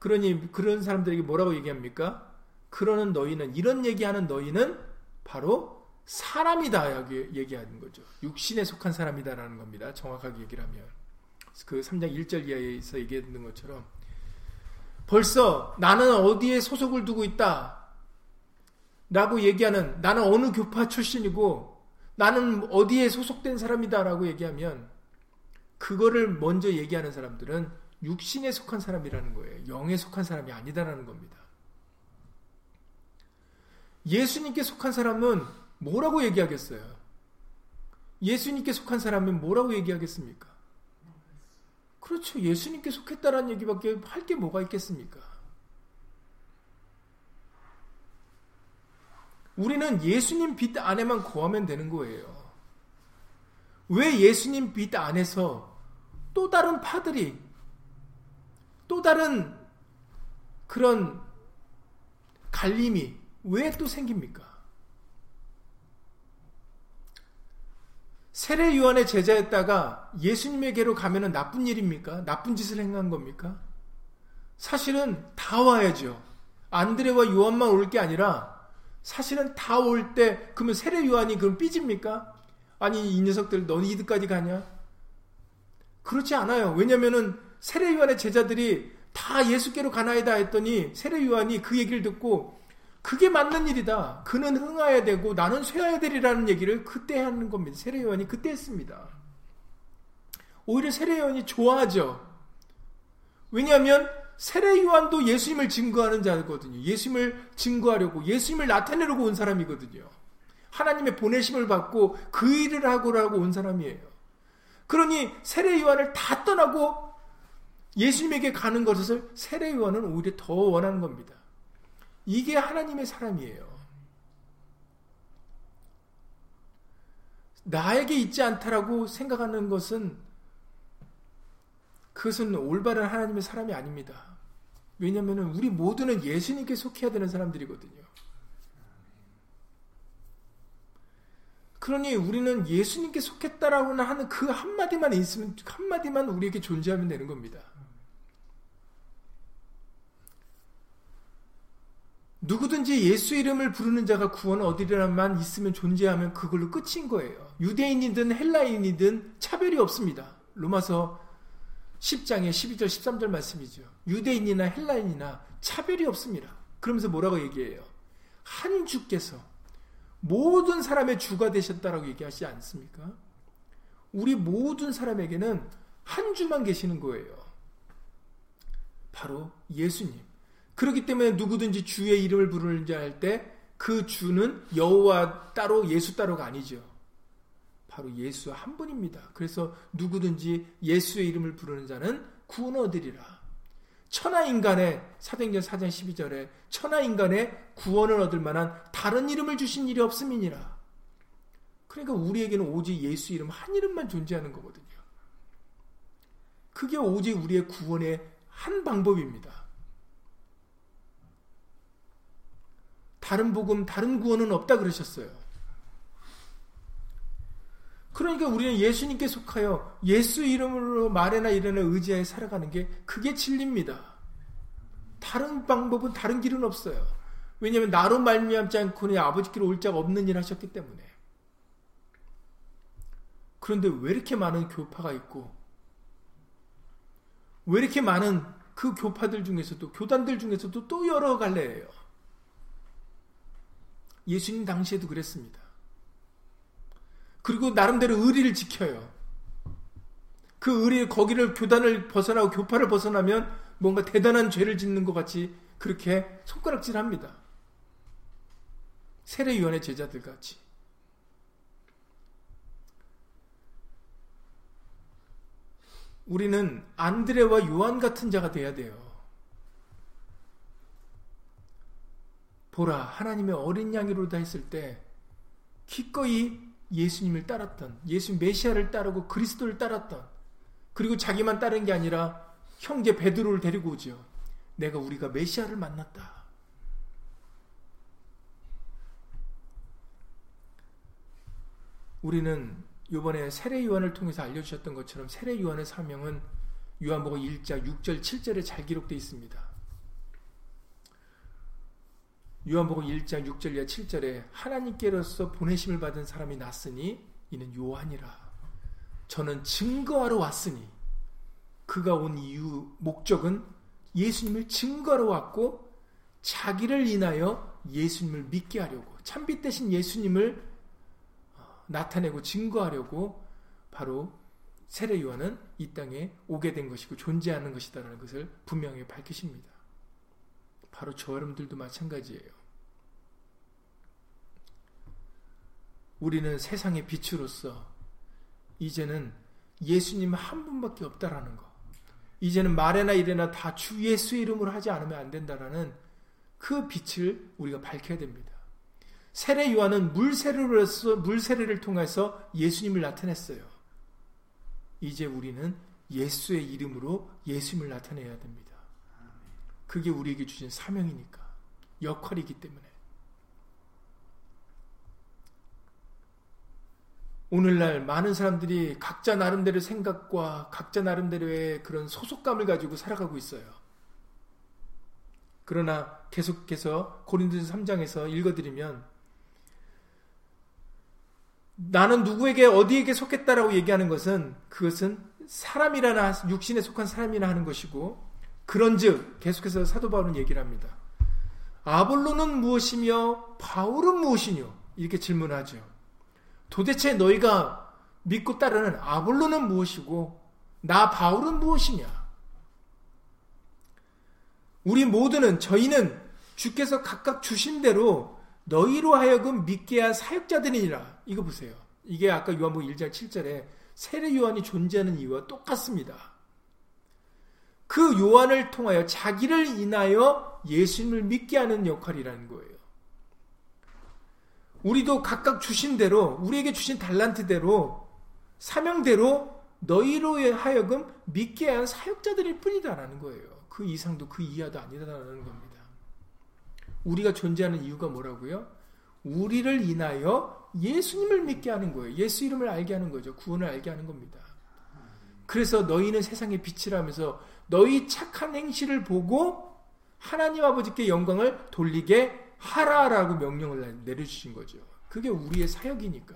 그러니 0.00 0.50
그런 0.50 0.82
사람들에게 0.82 1.22
뭐라고 1.22 1.54
얘기합니까? 1.54 2.34
그러는 2.68 3.12
너희는 3.12 3.54
이런 3.54 3.86
얘기하는 3.86 4.26
너희는 4.26 4.76
바로 5.22 5.86
사람이다 6.04 7.12
얘기하는 7.12 7.78
거죠. 7.78 8.02
육신에 8.24 8.64
속한 8.64 8.92
사람이다라는 8.92 9.56
겁니다. 9.56 9.94
정확하게 9.94 10.42
얘기를 10.42 10.64
하면 10.64 10.84
그 11.64 11.80
3장 11.80 12.12
1절 12.12 12.48
이하에서 12.48 12.98
얘기했는 12.98 13.40
것처럼 13.44 13.84
벌써 15.06 15.74
나는 15.78 16.12
어디에 16.12 16.60
소속을 16.60 17.04
두고 17.04 17.24
있다. 17.24 17.84
라고 19.10 19.40
얘기하는 19.40 20.00
나는 20.00 20.22
어느 20.22 20.50
교파 20.50 20.88
출신이고 20.88 21.74
나는 22.16 22.72
어디에 22.72 23.08
소속된 23.08 23.58
사람이다 23.58 24.02
라고 24.02 24.26
얘기하면 24.26 24.88
그거를 25.78 26.28
먼저 26.38 26.70
얘기하는 26.70 27.12
사람들은 27.12 27.70
육신에 28.02 28.52
속한 28.52 28.80
사람이라는 28.80 29.34
거예요. 29.34 29.66
영에 29.68 29.96
속한 29.96 30.24
사람이 30.24 30.52
아니다라는 30.52 31.06
겁니다. 31.06 31.36
예수님께 34.06 34.62
속한 34.62 34.92
사람은 34.92 35.44
뭐라고 35.78 36.22
얘기하겠어요? 36.24 36.94
예수님께 38.22 38.72
속한 38.72 38.98
사람은 38.98 39.40
뭐라고 39.40 39.74
얘기하겠습니까? 39.74 40.53
그렇죠. 42.04 42.38
예수님께 42.38 42.90
속했다라는 42.90 43.50
얘기밖에 43.52 43.96
할 44.04 44.26
게 44.26 44.34
뭐가 44.34 44.60
있겠습니까? 44.62 45.18
우리는 49.56 50.02
예수님 50.02 50.54
빛 50.56 50.76
안에만 50.76 51.22
거하면 51.22 51.64
되는 51.64 51.88
거예요. 51.88 52.52
왜 53.88 54.18
예수님 54.18 54.72
빛 54.72 54.94
안에서 54.94 55.78
또 56.34 56.50
다른 56.50 56.80
파들이 56.80 57.38
또 58.88 59.00
다른 59.00 59.56
그런 60.66 61.22
갈림이 62.50 63.16
왜 63.44 63.70
또 63.72 63.86
생깁니까? 63.86 64.53
세례 68.34 68.76
요한의 68.76 69.06
제자였다가 69.06 70.10
예수님에게로 70.20 70.96
가면은 70.96 71.30
나쁜 71.30 71.68
일입니까? 71.68 72.24
나쁜 72.24 72.56
짓을 72.56 72.80
행한 72.80 73.08
겁니까? 73.08 73.60
사실은 74.56 75.24
다 75.36 75.62
와야죠. 75.62 76.20
안드레와 76.70 77.26
요한만 77.26 77.68
올 77.70 77.88
게 77.90 78.00
아니라 78.00 78.52
사실은 79.04 79.54
다 79.54 79.78
올 79.78 80.14
때 80.14 80.50
그러면 80.56 80.74
세례 80.74 81.06
요한이 81.06 81.38
그럼 81.38 81.56
삐집니까? 81.58 82.32
아니 82.80 83.14
이 83.16 83.20
녀석들 83.20 83.68
너 83.68 83.80
이드까지 83.80 84.26
가냐? 84.26 84.66
그렇지 86.02 86.34
않아요. 86.34 86.74
왜냐면은 86.76 87.38
세례 87.60 87.94
요한의 87.94 88.18
제자들이 88.18 88.92
다 89.12 89.48
예수께로 89.48 89.92
가나이다 89.92 90.32
했더니 90.34 90.90
세례 90.96 91.24
요한이 91.24 91.62
그 91.62 91.78
얘기를 91.78 92.02
듣고 92.02 92.60
그게 93.04 93.28
맞는 93.28 93.68
일이다. 93.68 94.22
그는 94.24 94.56
흥하야 94.56 95.04
되고 95.04 95.34
나는 95.34 95.62
쇠해야 95.62 96.00
되리라는 96.00 96.48
얘기를 96.48 96.84
그때 96.84 97.20
하는 97.20 97.50
겁니다. 97.50 97.76
세례 97.76 98.02
요한이 98.02 98.26
그때 98.26 98.48
했습니다. 98.48 99.08
오히려 100.64 100.90
세례 100.90 101.18
요한이 101.18 101.44
좋아하죠. 101.44 102.26
왜냐하면 103.50 104.08
세례 104.38 104.82
요한도 104.82 105.26
예수님을 105.26 105.68
증거하는 105.68 106.22
자거든요. 106.22 106.80
예수님을 106.80 107.50
증거하려고 107.56 108.24
예수님을 108.24 108.68
나타내려고 108.68 109.24
온 109.24 109.34
사람이거든요. 109.34 110.08
하나님의 110.70 111.16
보내심을 111.16 111.68
받고 111.68 112.16
그 112.30 112.50
일을 112.54 112.88
하고라고 112.88 113.36
온 113.36 113.52
사람이에요. 113.52 114.00
그러니 114.86 115.30
세례 115.42 115.78
요한을 115.82 116.14
다 116.14 116.42
떠나고 116.42 117.12
예수님에게 117.98 118.52
가는 118.52 118.82
것을 118.82 119.28
세례 119.34 119.74
요한은 119.74 120.06
오히려 120.06 120.32
더 120.38 120.54
원하는 120.54 121.02
겁니다. 121.02 121.33
이게 122.26 122.56
하나님의 122.56 123.06
사람이에요. 123.06 123.74
나에게 127.64 128.14
있지 128.16 128.42
않다라고 128.42 129.06
생각하는 129.06 129.68
것은 129.68 130.16
그것은 132.12 132.54
올바른 132.54 133.06
하나님의 133.06 133.42
사람이 133.42 133.74
아닙니다. 133.74 134.36
왜냐하면 134.98 135.38
우리 135.38 135.68
모두는 135.70 136.22
예수님께 136.24 136.76
속해야 136.76 137.10
되는 137.10 137.28
사람들이거든요. 137.28 138.04
그러니 141.80 142.14
우리는 142.14 142.66
예수님께 142.66 143.20
속했다라고 143.20 143.92
하는 144.00 144.28
그 144.28 144.46
한마디만 144.46 145.12
있으면 145.12 145.54
한마디만 145.66 146.28
우리에게 146.30 146.60
존재하면 146.60 147.08
되는 147.08 147.26
겁니다. 147.26 147.60
누구든지 152.46 153.10
예수 153.10 153.34
이름을 153.34 153.72
부르는 153.72 154.04
자가 154.04 154.30
구원 154.30 154.60
얻으리라만 154.60 155.40
있으면 155.40 155.72
존재하면 155.72 156.34
그걸로 156.34 156.70
끝인 156.70 157.08
거예요. 157.08 157.48
유대인이든 157.60 158.32
헬라인이든 158.32 159.36
차별이 159.38 159.78
없습니다. 159.78 160.36
로마서 160.54 161.20
10장의 162.00 162.50
12절 162.50 162.84
13절 162.84 163.28
말씀이죠. 163.28 163.82
유대인이나 164.06 164.64
헬라인이나 164.64 165.42
차별이 165.62 166.04
없습니다. 166.04 166.54
그러면서 166.80 167.08
뭐라고 167.08 167.40
얘기해요? 167.40 167.82
한 168.42 168.84
주께서 168.84 169.38
모든 170.20 170.82
사람의 170.82 171.18
주가 171.18 171.50
되셨다라고 171.50 172.08
얘기하지 172.08 172.44
않습니까? 172.44 173.10
우리 174.12 174.34
모든 174.34 174.92
사람에게는 174.92 175.66
한 176.02 176.34
주만 176.34 176.62
계시는 176.62 177.00
거예요. 177.00 177.42
바로 179.12 179.50
예수님. 179.70 180.33
그렇기 180.74 181.06
때문에 181.06 181.32
누구든지 181.32 181.84
주의 181.84 182.22
이름을 182.24 182.50
부르는 182.50 182.86
자 182.86 182.98
할 182.98 183.20
때 183.20 183.54
그 183.76 184.06
주는 184.06 184.64
여호와 184.74 185.52
따로 185.52 185.88
예수 185.90 186.16
따로가 186.16 186.46
아니죠. 186.46 186.82
바로 187.88 188.10
예수 188.16 188.52
한 188.52 188.76
분입니다. 188.76 189.20
그래서 189.34 189.76
누구든지 189.92 190.66
예수의 190.82 191.28
이름을 191.28 191.54
부르는 191.56 191.86
자는 191.86 192.24
구원 192.46 192.76
얻으리라. 192.76 193.22
천하 194.08 194.44
인간의 194.44 195.02
사도행전 195.18 195.60
4장 195.60 195.88
12절에 195.88 196.48
천하 196.70 197.00
인간의 197.00 197.72
구원을 197.74 198.20
얻을 198.20 198.40
만한 198.40 198.72
다른 198.92 199.28
이름을 199.28 199.56
주신 199.56 199.88
일이 199.88 200.00
없음이니라. 200.00 200.78
그러니까 201.88 202.14
우리에게는 202.14 202.66
오직 202.66 202.96
예수 203.02 203.32
이름 203.32 203.50
한 203.50 203.74
이름만 203.74 204.08
존재하는 204.08 204.52
거거든요. 204.52 204.84
그게 206.72 206.96
오직 206.96 207.34
우리의 207.36 207.68
구원의 207.68 208.20
한 208.48 208.82
방법입니다. 208.82 209.63
다른 213.24 213.54
복음, 213.54 213.86
다른 213.86 214.20
구원은 214.20 214.52
없다 214.52 214.76
그러셨어요. 214.76 215.30
그러니까 218.12 218.46
우리는 218.46 218.76
예수님께 218.76 219.28
속하여 219.28 219.98
예수 220.04 220.44
이름으로 220.44 221.08
말에나 221.08 221.48
일에나 221.48 221.80
의지하여 221.80 222.22
살아가는 222.22 222.70
게 222.70 222.86
그게 223.06 223.34
진리입니다. 223.34 223.98
다른 225.20 225.66
방법은 225.66 226.12
다른 226.12 226.42
길은 226.42 226.62
없어요. 226.64 227.02
왜냐하면 227.60 227.90
나로 227.90 228.18
말미암지 228.18 228.76
않고는 228.76 229.16
아버지께로 229.16 229.66
올 229.68 229.80
자가 229.80 229.96
없는 229.96 230.28
일 230.28 230.36
하셨기 230.36 230.70
때문에. 230.70 231.02
그런데 233.58 233.88
왜 234.02 234.12
이렇게 234.12 234.36
많은 234.36 234.68
교파가 234.68 235.12
있고 235.12 235.50
왜 237.64 237.80
이렇게 237.80 238.02
많은 238.02 238.44
그 238.74 238.94
교파들 238.94 239.44
중에서도 239.44 239.92
교단들 239.92 240.38
중에서도 240.38 240.86
또 240.86 241.06
여러 241.06 241.38
갈래예요. 241.38 242.03
예수님 244.26 244.64
당시에도 244.64 245.06
그랬습니다. 245.06 245.60
그리고 247.42 247.70
나름대로 247.70 248.16
의리를 248.16 248.54
지켜요. 248.54 249.12
그 250.58 250.84
의리, 250.84 251.08
거기를 251.08 251.52
교단을 251.52 252.08
벗어나고 252.08 252.50
교파를 252.50 252.88
벗어나면 252.88 253.54
뭔가 253.78 254.02
대단한 254.04 254.50
죄를 254.50 254.78
짓는 254.78 255.04
것 255.04 255.12
같이 255.12 255.54
그렇게 255.78 256.40
손가락질 256.46 256.96
합니다. 256.96 257.36
세례위원회 259.24 259.80
제자들 259.80 260.22
같이. 260.22 260.56
우리는 266.24 266.82
안드레와 266.96 267.66
요한 267.66 267.98
같은 267.98 268.30
자가 268.30 268.50
돼야 268.50 268.74
돼요. 268.74 269.03
보라 272.74 272.96
하나님의 272.96 273.54
어린 273.54 273.94
양이로다 273.94 274.36
했을 274.36 274.68
때 274.68 275.00
기꺼이 275.86 276.60
예수님을 276.90 277.46
따랐던 277.46 278.00
예수 278.08 278.36
메시아를 278.36 278.90
따르고 278.90 279.28
그리스도를 279.28 279.78
따랐던 279.78 280.28
그리고 280.92 281.16
자기만 281.16 281.60
따른 281.60 281.84
게 281.84 281.92
아니라 281.92 282.52
형제 282.78 283.14
베드로를 283.14 283.60
데리고 283.60 283.90
오죠. 283.90 284.24
내가 284.74 284.98
우리가 284.98 285.28
메시아를 285.28 285.76
만났다. 285.76 286.42
우리는 292.22 292.76
이번에 293.08 293.50
세례 293.50 293.84
요한을 293.84 294.14
통해서 294.14 294.42
알려주셨던 294.42 294.94
것처럼 294.94 295.28
세례 295.28 295.60
요한의 295.60 295.86
사명은 295.86 296.42
요한복음 297.04 297.38
1장 297.38 297.84
6절 297.84 298.20
7절에 298.20 298.64
잘 298.64 298.84
기록되어 298.84 299.16
있습니다. 299.16 299.73
요한복음 302.66 303.04
1장 303.04 303.46
6절 303.46 303.74
이하 303.74 303.84
7절에 303.84 304.44
하나님께로서 304.50 305.52
보내심을 305.52 306.00
받은 306.00 306.24
사람이 306.24 306.56
났으니 306.56 307.22
이는 307.50 307.74
요한이라. 307.74 308.26
저는 309.28 309.64
증거하러 309.64 310.38
왔으니 310.38 310.88
그가 311.84 312.14
온 312.14 312.38
이유 312.38 312.90
목적은 313.00 313.62
예수님을 314.16 314.68
증거하러 314.68 315.26
왔고 315.26 315.92
자기를 316.40 317.06
인하여 317.06 317.80
예수님을 317.90 318.44
믿게 318.44 318.80
하려고 318.80 319.14
참빛 319.22 319.60
대신 319.60 319.92
예수님을 319.92 320.64
어, 321.56 321.84
나타내고 321.86 322.40
증거하려고 322.40 323.44
바로 323.90 324.32
세례 324.88 325.20
요한은 325.20 325.58
이 325.76 325.92
땅에 325.92 326.32
오게 326.46 326.72
된 326.72 326.88
것이고 326.88 327.16
존재하는 327.16 327.74
것이다라는 327.74 328.18
것을 328.18 328.50
분명히 328.64 329.06
밝히십니다. 329.06 329.74
바로 330.90 331.14
저 331.14 331.34
여러분들도 331.34 331.76
마찬가지예요. 331.76 332.53
우리는 336.24 336.58
세상의 336.58 337.06
빛으로서 337.06 337.86
이제는 338.78 339.34
예수님 339.82 340.32
한 340.32 340.64
분밖에 340.64 341.04
없다라는 341.04 341.54
거. 341.54 341.70
이제는 342.40 342.74
말에나 342.74 343.12
이래나 343.12 343.50
다 343.50 343.74
주 343.74 344.02
예수 344.02 344.34
이름으로 344.34 344.70
하지 344.70 344.88
않으면 344.88 345.18
안 345.18 345.30
된다라는 345.30 345.92
그 346.56 346.88
빛을 346.88 347.52
우리가 347.58 347.82
밝혀야 347.82 348.16
됩니다. 348.16 348.50
세례 349.34 349.70
요한은 349.74 350.14
물세례로서 350.14 351.16
물세례를 351.16 351.80
통해서 351.82 352.48
예수님을 352.54 353.02
나타냈어요. 353.02 353.62
이제 355.02 355.26
우리는 355.26 355.76
예수의 356.10 356.72
이름으로 356.72 357.30
예수님을 357.46 357.90
나타내야 357.90 358.38
됩니다. 358.38 358.72
그게 359.86 360.08
우리에게 360.08 360.46
주신 360.46 360.70
사명이니까 360.70 361.54
역할이기 362.00 362.54
때문에 362.54 362.93
오늘날 367.54 368.04
많은 368.04 368.34
사람들이 368.34 368.96
각자 368.98 369.36
나름대로 369.36 369.78
생각과 369.78 370.70
각자 370.72 371.02
나름대로의 371.02 371.84
그런 371.84 372.08
소속감을 372.08 372.66
가지고 372.66 372.96
살아가고 372.96 373.36
있어요. 373.36 373.62
그러나 375.64 376.18
계속해서 376.32 377.22
고린도서 377.26 377.72
3장에서 377.72 378.28
읽어드리면 378.28 379.04
나는 381.76 382.24
누구에게 382.24 382.66
어디에게 382.66 383.14
속했다라고 383.14 383.74
얘기하는 383.74 384.08
것은 384.08 384.56
그것은 384.68 385.24
사람이라나 385.46 386.32
육신에 386.48 386.80
속한 386.80 387.06
사람이나 387.06 387.48
하는 387.48 387.64
것이고 387.64 388.20
그런즉 388.66 389.38
계속해서 389.38 389.84
사도 389.84 390.10
바울은 390.10 390.34
얘기를 390.34 390.60
합니다. 390.60 390.88
아볼로는 391.84 392.58
무엇이며 392.58 393.58
바울은 393.60 394.16
무엇이뇨? 394.22 394.74
이렇게 394.96 395.20
질문하죠. 395.20 395.93
도대체 396.70 397.14
너희가 397.14 397.92
믿고 398.22 398.58
따르는 398.58 398.98
아볼로는 399.00 399.68
무엇이고 399.68 400.40
나 400.80 401.10
바울은 401.10 401.60
무엇이냐? 401.60 402.24
우리 404.84 405.04
모두는 405.04 405.60
저희는 405.60 406.20
주께서 406.56 407.02
각각 407.02 407.42
주신 407.42 407.80
대로 407.82 408.38
너희로 408.64 409.14
하여금 409.14 409.64
믿게 409.64 410.00
한 410.00 410.14
사역자들이니라. 410.14 411.22
이거 411.26 411.42
보세요. 411.42 411.74
이게 412.04 412.30
아까 412.30 412.52
요한복음 412.52 412.88
1장 412.88 413.10
7절에 413.10 413.64
세례 413.94 414.34
요한이 414.34 414.62
존재하는 414.62 415.18
이유와 415.18 415.46
똑같습니다. 415.46 416.32
그 417.86 418.18
요한을 418.18 418.70
통하여 418.70 419.06
자기를 419.06 419.78
인하여 419.78 420.60
예수님을 420.66 421.22
믿게 421.24 421.58
하는 421.58 421.86
역할이라는 421.86 422.48
거예요. 422.48 422.73
우리도 424.84 425.22
각각 425.22 425.60
주신 425.60 425.96
대로 425.96 426.38
우리에게 426.40 426.72
주신 426.72 426.98
달란트대로 426.98 428.06
사명대로 428.58 429.62
너희로 429.80 430.54
하여금 430.54 431.12
믿게 431.24 431.70
한 431.70 431.86
사역자들일 431.86 432.60
뿐이다라는 432.60 433.18
거예요. 433.18 433.42
그 433.68 433.84
이상도 433.84 434.28
그 434.28 434.42
이하도 434.42 434.78
아니다라는 434.78 435.44
겁니다. 435.44 435.80
우리가 437.04 437.32
존재하는 437.32 437.82
이유가 437.82 438.08
뭐라고요? 438.08 438.66
우리를 439.24 439.88
인하여 439.88 440.70
예수님을 440.78 441.42
믿게 441.42 441.70
하는 441.70 441.92
거예요. 441.92 442.14
예수 442.16 442.44
이름을 442.44 442.68
알게 442.68 442.92
하는 442.92 443.10
거죠. 443.10 443.34
구원을 443.34 443.66
알게 443.66 443.90
하는 443.90 444.06
겁니다. 444.06 444.38
그래서 445.46 445.82
너희는 445.82 446.22
세상의 446.22 446.62
빛이라면서 446.62 447.40
너희 447.68 448.06
착한 448.06 448.54
행실을 448.54 449.02
보고 449.02 449.74
하나님 450.18 450.64
아버지께 450.64 451.08
영광을 451.08 451.58
돌리게 451.70 452.43
하라라고 452.58 453.34
명령을 453.34 454.04
내려주신 454.04 454.52
거죠. 454.52 454.78
그게 455.08 455.28
우리의 455.28 455.68
사역이니까. 455.68 456.34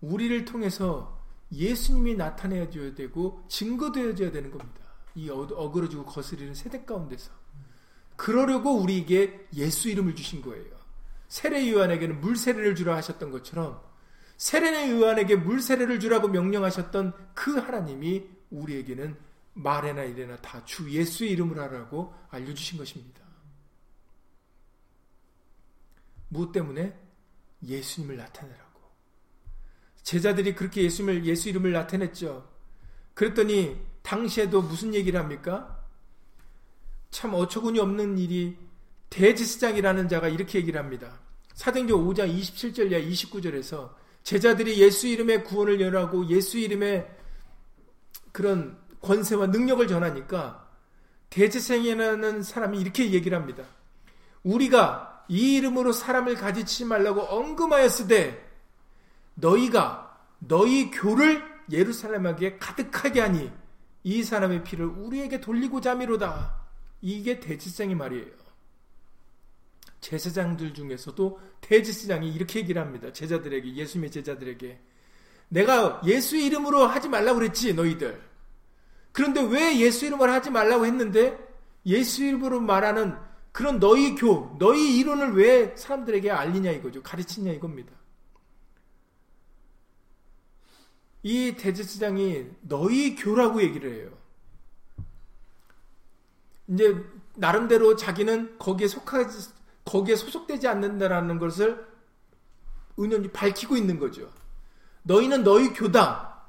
우리를 0.00 0.44
통해서 0.44 1.18
예수님이 1.52 2.16
나타내줘야 2.16 2.94
되고 2.94 3.44
증거되어져야 3.48 4.32
되는 4.32 4.50
겁니다. 4.50 4.80
이 5.14 5.28
어그러지고 5.30 6.04
거스리는 6.04 6.54
세대 6.54 6.84
가운데서. 6.84 7.30
그러려고 8.16 8.76
우리에게 8.76 9.48
예수 9.54 9.88
이름을 9.88 10.14
주신 10.14 10.42
거예요. 10.42 10.82
세례 11.28 11.70
요한에게는 11.70 12.20
물 12.20 12.36
세례를 12.36 12.74
주라 12.74 12.96
하셨던 12.96 13.30
것처럼 13.30 13.80
세례 14.36 14.90
요한에게 14.90 15.36
물 15.36 15.62
세례를 15.62 15.98
주라고 15.98 16.28
명령하셨던 16.28 17.14
그 17.34 17.56
하나님이 17.56 18.28
우리에게는 18.50 19.16
말에나 19.54 20.04
이래나 20.04 20.36
다 20.36 20.64
주 20.64 20.90
예수의 20.90 21.32
이름을 21.32 21.58
하라고 21.58 22.14
알려주신 22.30 22.78
것입니다. 22.78 23.20
무엇 26.28 26.52
때문에? 26.52 26.98
예수님을 27.62 28.16
나타내라고. 28.16 28.80
제자들이 30.02 30.54
그렇게 30.54 30.82
예수님을, 30.82 31.26
예수 31.26 31.48
이름을 31.48 31.72
나타냈죠. 31.72 32.50
그랬더니 33.14 33.78
당시에도 34.02 34.62
무슨 34.62 34.94
얘기를 34.94 35.20
합니까? 35.20 35.84
참 37.10 37.34
어처구니 37.34 37.78
없는 37.78 38.18
일이 38.18 38.56
대지스장이라는 39.10 40.08
자가 40.08 40.28
이렇게 40.28 40.58
얘기를 40.58 40.80
합니다. 40.80 41.20
사도행전 41.54 41.98
5장 41.98 42.34
27절 42.34 42.90
이 42.90 43.12
29절에서 43.12 43.94
제자들이 44.22 44.80
예수 44.80 45.06
이름의 45.06 45.44
구원을 45.44 45.80
연하고 45.80 46.26
예수 46.28 46.58
이름의 46.58 47.08
그런 48.32 48.81
권세와 49.02 49.48
능력을 49.48 49.86
전하니까 49.86 50.68
대제생이라는 51.30 52.42
사람이 52.42 52.80
이렇게 52.80 53.12
얘기를 53.12 53.36
합니다. 53.36 53.64
우리가 54.42 55.24
이 55.28 55.56
이름으로 55.56 55.92
사람을 55.92 56.34
가지치지 56.34 56.84
말라고 56.84 57.22
언금하였으되 57.22 58.50
너희가 59.34 60.18
너희 60.40 60.90
교를 60.90 61.42
예루살렘에게 61.70 62.58
가득하게 62.58 63.20
하니 63.20 63.50
이 64.04 64.22
사람의 64.22 64.64
피를 64.64 64.86
우리에게 64.86 65.40
돌리고자 65.40 65.94
미로다. 65.94 66.60
이게 67.00 67.40
대제사장의 67.40 67.94
말이에요. 67.94 68.42
제사장들 70.00 70.74
중에서도 70.74 71.40
대제사장이 71.60 72.32
이렇게 72.32 72.58
얘기를 72.60 72.82
합니다. 72.82 73.12
제자들에게 73.12 73.74
예수님의 73.74 74.10
제자들에게 74.10 74.80
내가 75.48 76.02
예수 76.04 76.36
이름으로 76.36 76.86
하지 76.86 77.08
말라고 77.08 77.38
그랬지 77.38 77.74
너희들. 77.74 78.31
그런데 79.12 79.42
왜 79.42 79.78
예수 79.78 80.06
이름으로 80.06 80.32
하지 80.32 80.50
말라고 80.50 80.86
했는데 80.86 81.38
예수 81.86 82.24
이름으로 82.24 82.60
말하는 82.60 83.16
그런 83.52 83.78
너희 83.78 84.14
교, 84.14 84.56
너희 84.58 84.98
이론을 84.98 85.34
왜 85.34 85.76
사람들에게 85.76 86.30
알리냐 86.30 86.70
이거죠. 86.70 87.02
가르치냐 87.02 87.52
이겁니다. 87.52 87.92
이 91.22 91.54
대제사장이 91.56 92.46
너희 92.62 93.14
교라고 93.14 93.62
얘기를 93.62 93.92
해요. 93.92 94.10
이제 96.68 96.96
나름대로 97.36 97.96
자기는 97.96 98.58
거기에 98.58 98.88
속하지 98.88 99.50
거기에 99.84 100.16
소속되지 100.16 100.68
않는다라는 100.68 101.38
것을 101.38 101.86
은연히 102.98 103.28
밝히고 103.28 103.76
있는 103.76 103.98
거죠. 103.98 104.30
너희는 105.02 105.44
너희 105.44 105.72
교다. 105.72 106.42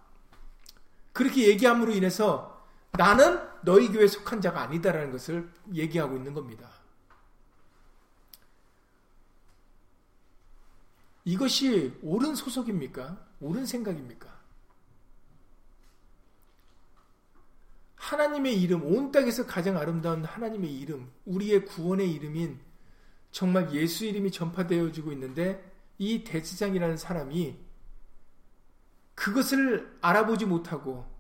그렇게 1.11 1.47
얘기함으로 1.47 1.91
인해서 1.91 2.52
나는 2.95 3.39
너희 3.63 3.91
교회에 3.91 4.07
속한 4.07 4.41
자가 4.41 4.61
아니다라는 4.61 5.11
것을 5.11 5.49
얘기하고 5.73 6.15
있는 6.15 6.33
겁니다. 6.33 6.69
이것이 11.25 11.97
옳은 12.03 12.35
소속입니까? 12.35 13.17
옳은 13.39 13.65
생각입니까? 13.65 14.31
하나님의 17.95 18.61
이름, 18.61 18.83
온 18.83 19.11
땅에서 19.11 19.47
가장 19.47 19.77
아름다운 19.77 20.25
하나님의 20.25 20.77
이름, 20.77 21.09
우리의 21.25 21.65
구원의 21.65 22.11
이름인 22.11 22.59
정말 23.31 23.73
예수 23.73 24.05
이름이 24.05 24.31
전파되어지고 24.31 25.11
있는데 25.13 25.73
이 25.97 26.23
대지장이라는 26.23 26.97
사람이 26.97 27.57
그것을 29.15 29.97
알아보지 30.01 30.45
못하고 30.45 31.12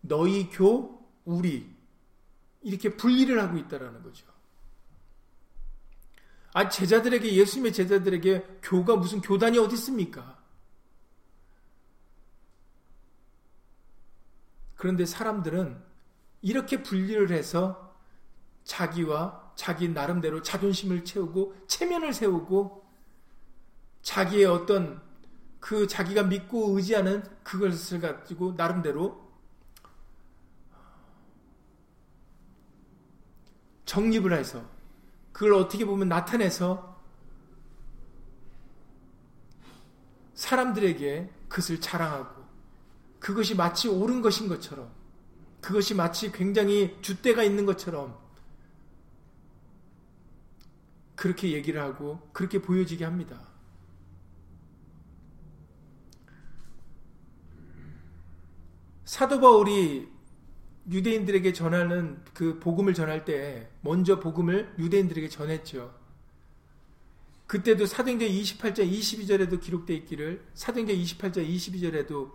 너희 0.00 0.48
교, 0.50 1.06
우리 1.24 1.74
이렇게 2.62 2.96
분리를 2.96 3.40
하고 3.40 3.56
있다라는 3.58 4.02
거죠. 4.02 4.26
아 6.54 6.68
제자들에게 6.68 7.34
예수님의 7.34 7.72
제자들에게 7.72 8.58
교가 8.62 8.96
무슨 8.96 9.20
교단이 9.20 9.58
어디 9.58 9.74
있습니까? 9.74 10.38
그런데 14.74 15.04
사람들은 15.04 15.82
이렇게 16.40 16.82
분리를 16.82 17.30
해서 17.30 17.96
자기와 18.64 19.52
자기 19.56 19.88
나름대로 19.88 20.42
자존심을 20.42 21.04
채우고 21.04 21.54
체면을 21.66 22.12
세우고 22.12 22.86
자기의 24.02 24.44
어떤 24.46 25.02
그 25.58 25.86
자기가 25.86 26.22
믿고 26.24 26.76
의지하는 26.76 27.22
그것을 27.42 28.00
가지고 28.00 28.52
나름대로 28.56 29.27
정립을 33.88 34.34
해서 34.34 34.62
그걸 35.32 35.54
어떻게 35.54 35.86
보면 35.86 36.08
나타내서 36.08 37.00
사람들에게 40.34 41.30
그것을 41.48 41.80
자랑하고 41.80 42.44
그것이 43.18 43.56
마치 43.56 43.88
옳은 43.88 44.20
것인 44.20 44.46
것처럼 44.46 44.92
그것이 45.62 45.94
마치 45.94 46.30
굉장히 46.30 46.98
줏대가 47.00 47.42
있는 47.42 47.64
것처럼 47.64 48.16
그렇게 51.16 51.52
얘기를 51.52 51.80
하고 51.80 52.28
그렇게 52.32 52.60
보여지게 52.60 53.06
합니다. 53.06 53.40
사도 59.06 59.40
바울이 59.40 60.18
유대인들에게 60.90 61.52
전하는 61.52 62.22
그 62.32 62.58
복음을 62.58 62.94
전할 62.94 63.24
때 63.24 63.68
먼저 63.80 64.20
복음을 64.20 64.74
유대인들에게 64.78 65.28
전했죠. 65.28 65.94
그때도 67.46 67.86
사도행전 67.86 68.28
28장 68.28 68.90
22절에도 68.90 69.60
기록되어 69.60 69.96
있기를 69.96 70.44
사도행전 70.54 70.96
28장 70.96 71.48
22절에도 71.48 72.30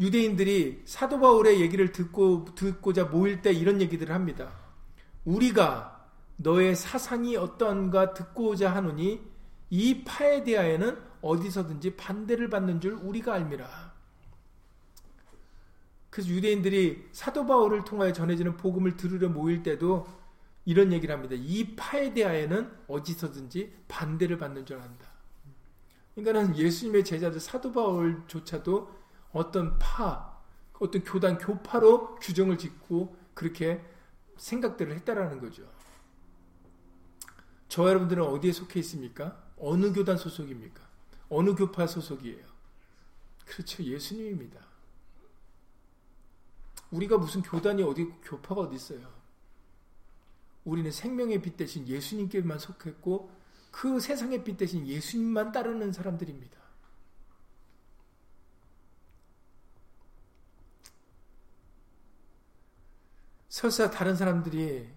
유대인들이 0.00 0.82
사도 0.86 1.20
바울의 1.20 1.60
얘기를 1.60 1.92
듣고 1.92 2.46
듣고자 2.54 3.04
모일 3.04 3.42
때 3.42 3.52
이런 3.52 3.80
얘기들을 3.80 4.14
합니다. 4.14 4.52
우리가 5.24 6.08
너의 6.38 6.74
사상이 6.74 7.36
어떠한가 7.36 8.14
듣고자 8.14 8.74
하노니 8.74 9.20
이 9.70 10.04
파에 10.04 10.44
대하여는 10.44 10.98
어디서든지 11.20 11.96
반대를 11.96 12.50
받는 12.50 12.80
줄 12.80 12.94
우리가 12.94 13.34
알미라. 13.34 13.92
그래서 16.10 16.28
유대인들이 16.30 17.08
사도 17.12 17.46
바울을 17.46 17.84
통하여 17.84 18.12
전해지는 18.12 18.56
복음을 18.56 18.96
들으려 18.96 19.28
모일 19.28 19.62
때도 19.62 20.06
이런 20.64 20.92
얘기를 20.92 21.14
합니다. 21.14 21.34
이 21.38 21.74
파에 21.74 22.14
대하여는 22.14 22.70
어디서든지 22.86 23.74
반대를 23.88 24.38
받는 24.38 24.64
줄 24.64 24.78
안다. 24.78 25.10
그러니까는 26.14 26.56
예수님의 26.56 27.04
제자들 27.04 27.40
사도 27.40 27.72
바울조차도 27.72 29.02
어떤 29.32 29.78
파, 29.78 30.40
어떤 30.78 31.02
교단 31.02 31.38
교파로 31.38 32.16
규정을 32.16 32.58
짓고 32.58 33.16
그렇게 33.34 33.82
생각들을 34.36 34.94
했다라는 34.96 35.40
거죠. 35.40 35.64
저 37.68 37.88
여러분들은 37.88 38.22
어디에 38.22 38.52
속해 38.52 38.80
있습니까? 38.80 39.42
어느 39.56 39.92
교단 39.92 40.16
소속입니까? 40.18 40.82
어느 41.30 41.54
교파 41.54 41.86
소속이에요? 41.86 42.44
그렇죠. 43.46 43.82
예수님입니다. 43.82 44.60
우리가 46.90 47.16
무슨 47.16 47.42
교단이 47.42 47.82
어디 47.82 48.04
교파가 48.22 48.62
어디 48.62 48.76
있어요? 48.76 49.21
우리는 50.64 50.90
생명의 50.90 51.42
빛 51.42 51.56
대신 51.56 51.86
예수님께만 51.86 52.58
속했고 52.58 53.30
그 53.70 53.98
세상의 54.00 54.44
빛 54.44 54.56
대신 54.56 54.86
예수님만 54.86 55.52
따르는 55.52 55.92
사람들입니다. 55.92 56.60
설사 63.48 63.90
다른 63.90 64.16
사람들이 64.16 64.88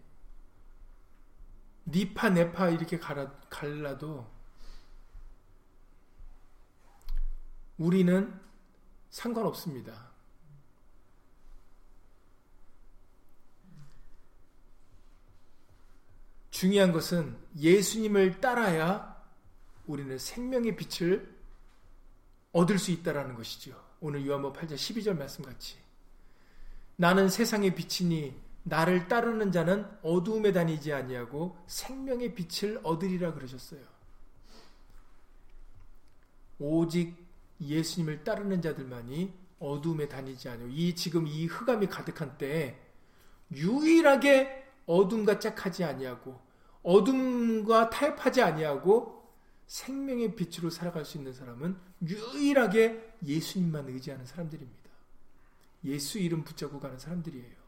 니파 1.88 2.30
네파 2.30 2.70
이렇게 2.70 2.97
갈라, 2.97 3.32
갈라도 3.49 4.26
우리는 7.78 8.39
상관없습니다. 9.09 10.14
중요한 16.55 16.93
것은 16.93 17.35
예수님을 17.59 18.39
따라야 18.39 19.21
우리는 19.87 20.17
생명의 20.17 20.77
빛을 20.77 21.35
얻을 22.53 22.79
수 22.79 22.91
있다라는 22.91 23.35
것이죠. 23.35 23.77
오늘 23.99 24.25
요한복 24.25 24.55
8장 24.55 24.75
12절 24.75 25.17
말씀 25.17 25.43
같이 25.43 25.75
나는 26.95 27.27
세상의 27.27 27.75
빛이니 27.75 28.33
나를 28.63 29.09
따르는 29.09 29.51
자는 29.51 29.85
어두움에 30.01 30.53
다니지 30.53 30.93
아니하고 30.93 31.57
생명의 31.67 32.33
빛을 32.35 32.79
얻으리라 32.83 33.33
그러셨어요. 33.33 33.81
오직 36.57 37.17
예수님을 37.59 38.23
따르는 38.23 38.61
자들만이 38.61 39.33
어두움에 39.59 40.07
다니지 40.07 40.47
아니하고 40.47 40.71
이 40.73 40.95
지금 40.95 41.27
이 41.27 41.47
흑암이 41.47 41.87
가득한 41.87 42.37
때에 42.37 42.79
유일하게 43.51 44.63
어둠과 44.85 45.39
짝하지 45.39 45.83
아니하고 45.83 46.44
어둠과 46.86 47.89
타협하지 47.89 48.43
아니하고 48.43 49.25
생명의 49.65 50.36
빛으로 50.36 50.69
살아갈 50.69 51.03
수 51.03 51.17
있는 51.17 51.33
사람은 51.33 51.75
유일하게 52.07 53.15
예수님만 53.25 53.89
의지하는 53.89 54.25
사람들입니다. 54.25 54.89
예수 55.86 56.19
이름 56.19 56.43
붙잡고 56.43 56.79
가는 56.79 56.97
사람들이에요. 56.99 57.65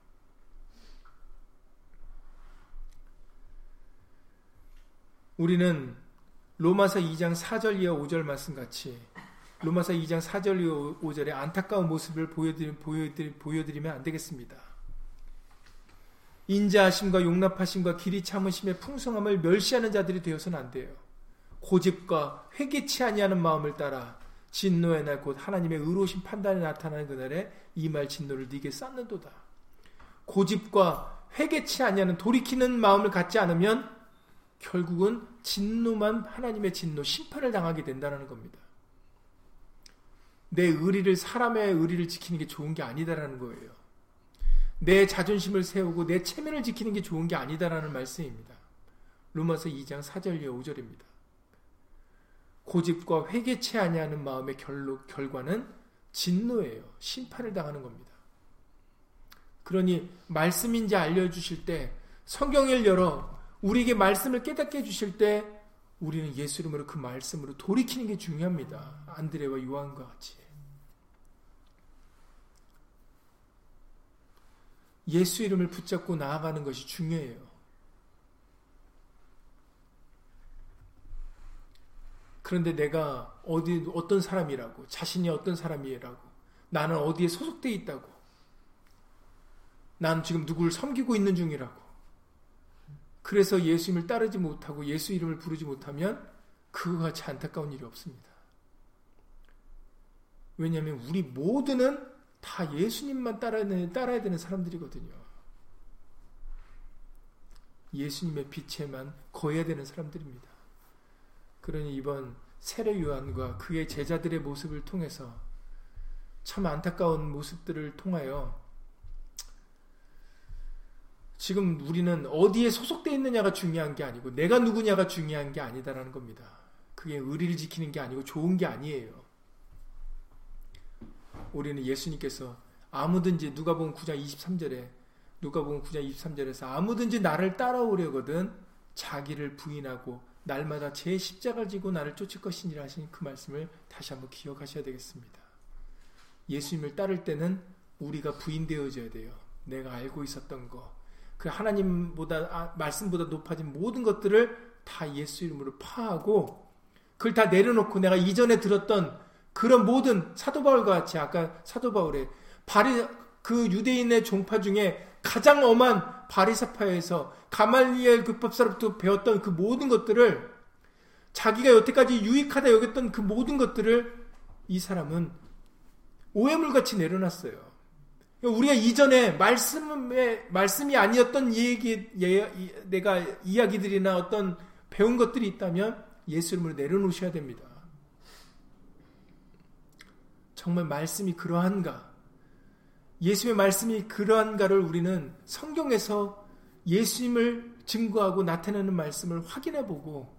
우리는 5.37 5.95
로마서 6.57 6.99
2장 6.99 7.35
4절 7.35 7.81
이하 7.81 7.93
5절 7.93 8.23
말씀 8.23 8.55
같이 8.55 8.99
로마서 9.61 9.93
2장 9.93 10.21
4절 10.21 10.61
이하 10.61 10.99
5절의 11.01 11.31
안타까운 11.31 11.87
모습을 11.87 12.29
보여드리, 12.29 12.75
보여드리, 12.75 13.33
보여드리면 13.33 13.95
안 13.95 14.03
되겠습니다. 14.03 14.66
인자하심과 16.47 17.21
용납하심과 17.23 17.97
길이 17.97 18.23
참으심의 18.23 18.79
풍성함을 18.79 19.39
멸시하는 19.39 19.91
자들이 19.91 20.21
되어서는 20.21 20.57
안 20.57 20.71
돼요. 20.71 20.89
고집과 21.59 22.49
회개치 22.59 23.03
아니하는 23.03 23.41
마음을 23.41 23.75
따라 23.75 24.17
진노의 24.51 25.03
날 25.03 25.21
곧 25.21 25.35
하나님의 25.39 25.79
의로우신 25.79 26.23
판단이 26.23 26.61
나타나는 26.61 27.07
그날에 27.07 27.51
이 27.75 27.89
말 27.89 28.07
진노를 28.07 28.47
네게 28.49 28.71
쌓는도다. 28.71 29.29
고집과 30.25 31.27
회개치 31.37 31.83
아니하는 31.83 32.17
돌이키는 32.17 32.79
마음을 32.79 33.11
갖지 33.11 33.37
않으면 33.39 33.89
결국은 34.59 35.27
진노만 35.43 36.21
하나님의 36.21 36.73
진노, 36.73 37.03
심판을 37.03 37.51
당하게 37.51 37.83
된다는 37.83 38.27
겁니다. 38.27 38.57
내 40.49 40.63
의리를 40.65 41.15
사람의 41.15 41.73
의리를 41.73 42.07
지키는 42.07 42.39
게 42.39 42.47
좋은 42.47 42.73
게 42.73 42.81
아니다라는 42.81 43.37
거예요. 43.37 43.76
내 44.79 45.07
자존심을 45.07 45.63
세우고 45.63 46.05
내 46.05 46.21
체면을 46.21 46.63
지키는 46.63 46.93
게 46.93 47.01
좋은 47.01 47.27
게 47.27 47.35
아니다라는 47.35 47.91
말씀입니다. 47.91 48.55
로마서 49.33 49.69
2장 49.69 50.01
4절 50.01 50.41
이 50.41 50.45
5절입니다. 50.45 51.07
고집과 52.65 53.27
회개치 53.29 53.77
아니하는 53.79 54.23
마음의 54.23 54.57
결로, 54.57 54.99
결과는 55.07 55.67
진노예요. 56.11 56.83
심판을 56.99 57.53
당하는 57.53 57.81
겁니다. 57.81 58.11
그러니 59.63 60.09
말씀인지 60.27 60.95
알려주실 60.95 61.65
때 61.65 61.93
성경을 62.25 62.85
열어 62.85 63.37
우리에게 63.61 63.93
말씀을 63.93 64.43
깨닫게 64.43 64.79
해주실 64.79 65.17
때 65.17 65.43
우리는 65.99 66.35
예수 66.35 66.61
이름으로 66.61 66.85
그 66.85 66.97
말씀으로 66.97 67.57
돌이키는 67.57 68.07
게 68.07 68.17
중요합니다. 68.17 69.05
안드레와 69.07 69.63
요한과 69.63 70.05
같이. 70.07 70.35
예수 75.07 75.43
이름을 75.43 75.67
붙잡고 75.67 76.15
나아가는 76.15 76.63
것이 76.63 76.85
중요해요. 76.85 77.47
그런데 82.41 82.73
내가 82.73 83.41
어디 83.45 83.85
어떤 83.93 84.21
사람이라고 84.21 84.87
자신이 84.87 85.27
어떤 85.29 85.55
사람이라고 85.55 86.17
나는 86.69 86.97
어디에 86.97 87.27
소속돼 87.27 87.71
있다고 87.71 88.07
난 89.97 90.23
지금 90.23 90.45
누구를 90.45 90.71
섬기고 90.71 91.15
있는 91.15 91.35
중이라고 91.35 91.87
그래서 93.21 93.61
예수님을 93.61 94.07
따르지 94.07 94.37
못하고 94.37 94.85
예수 94.85 95.11
이름을 95.11 95.39
부르지 95.39 95.65
못하면 95.65 96.25
그거 96.71 96.99
같이 96.99 97.23
안타까운 97.23 97.73
일이 97.73 97.83
없습니다. 97.83 98.29
왜냐하면 100.57 101.01
우리 101.09 101.23
모두는 101.23 102.16
다 102.41 102.73
예수님만 102.73 103.39
따라야, 103.39 103.65
따라야 103.91 104.21
되는 104.21 104.37
사람들이거든요. 104.37 105.13
예수님의 107.93 108.49
빛에만 108.49 109.13
거해야 109.31 109.65
되는 109.65 109.83
사람들입니다. 109.85 110.47
그러니 111.61 111.95
이번 111.95 112.35
세례 112.59 113.01
요한과 113.01 113.57
그의 113.57 113.87
제자들의 113.87 114.39
모습을 114.39 114.83
통해서 114.85 115.35
참 116.43 116.65
안타까운 116.65 117.29
모습들을 117.31 117.97
통하여 117.97 118.59
지금 121.37 121.79
우리는 121.81 122.25
어디에 122.25 122.69
소속되어 122.69 123.13
있느냐가 123.13 123.53
중요한 123.53 123.95
게 123.95 124.03
아니고 124.03 124.33
내가 124.33 124.59
누구냐가 124.59 125.07
중요한 125.07 125.53
게 125.53 125.61
아니다라는 125.61 126.11
겁니다. 126.11 126.43
그게 126.95 127.17
의리를 127.17 127.55
지키는 127.57 127.91
게 127.91 127.99
아니고 127.99 128.23
좋은 128.23 128.57
게 128.57 128.65
아니에요. 128.65 129.26
우리는 131.53 131.83
예수님께서 131.83 132.57
아무든지 132.91 133.53
누가 133.53 133.75
보면 133.75 133.93
9장 133.93 134.23
23절에 134.23 134.87
누가 135.41 135.63
보면 135.63 135.83
9장 135.83 136.09
23절에서 136.11 136.67
아무든지 136.67 137.19
나를 137.19 137.57
따라오려거든 137.57 138.51
자기를 138.95 139.55
부인하고 139.55 140.21
날마다 140.43 140.93
제 140.93 141.17
십자가를 141.17 141.67
지고 141.67 141.91
나를 141.91 142.15
쫓을 142.15 142.41
것이니라 142.41 142.83
하신 142.83 143.09
그 143.11 143.23
말씀을 143.23 143.67
다시 143.89 144.13
한번 144.13 144.29
기억하셔야 144.29 144.83
되겠습니다. 144.83 145.39
예수님을 146.49 146.95
따를 146.95 147.23
때는 147.23 147.61
우리가 147.99 148.37
부인되어져야 148.37 149.09
돼요. 149.09 149.33
내가 149.65 149.91
알고 149.93 150.23
있었던 150.23 150.69
거, 150.69 150.95
그 151.37 151.49
하나님보다 151.49 152.47
아, 152.51 152.73
말씀보다 152.77 153.25
높아진 153.25 153.73
모든 153.73 154.03
것들을 154.03 154.81
다 154.85 155.13
예수 155.15 155.43
이름으로 155.43 155.77
파하고 155.77 156.65
그걸 157.17 157.33
다 157.33 157.45
내려놓고 157.45 157.99
내가 157.99 158.15
이전에 158.15 158.59
들었던 158.59 159.19
그런 159.57 159.87
모든 159.87 160.31
사도 160.35 160.61
바울과 160.61 160.99
같이 160.99 161.17
아까 161.17 161.51
사도 161.63 161.91
바울의 161.91 162.29
바리 162.67 163.03
그 163.41 163.65
유대인의 163.65 164.23
종파 164.23 164.61
중에 164.61 165.03
가장 165.23 165.63
엄한 165.63 166.27
바리사파에서 166.29 167.33
가말리엘 167.49 168.23
그 168.23 168.37
법사로부터 168.37 168.97
배웠던 168.97 169.41
그 169.41 169.49
모든 169.49 169.89
것들을 169.89 170.47
자기가 171.33 171.71
여태까지 171.71 172.23
유익하다 172.23 172.71
여겼던 172.71 173.11
그 173.11 173.21
모든 173.21 173.57
것들을 173.57 174.27
이 174.67 174.79
사람은 174.79 175.31
오해물 176.35 176.71
같이 176.71 176.95
내려놨어요. 176.95 177.53
우리가 178.43 178.73
이전에 178.73 179.31
말씀에 179.31 180.45
말씀이 180.51 180.95
아니었던 180.95 181.55
얘기 181.55 182.07
예, 182.21 182.83
내가 182.85 183.25
이야기들이나 183.43 184.17
어떤 184.17 184.55
배운 184.91 185.17
것들이 185.17 185.47
있다면 185.47 186.05
예수 186.27 186.53
이름으로 186.53 186.75
내려놓으셔야 186.75 187.31
됩니다. 187.31 187.66
정말 190.57 190.85
말씀이 190.85 191.33
그러한가? 191.33 192.11
예수의 193.21 193.53
말씀이 193.55 194.07
그러한가를 194.07 194.79
우리는 194.79 195.31
성경에서 195.45 196.45
예수님을 196.87 197.77
증거하고 197.85 198.41
나타내는 198.41 198.93
말씀을 198.95 199.45
확인해 199.45 199.85
보고 199.85 200.35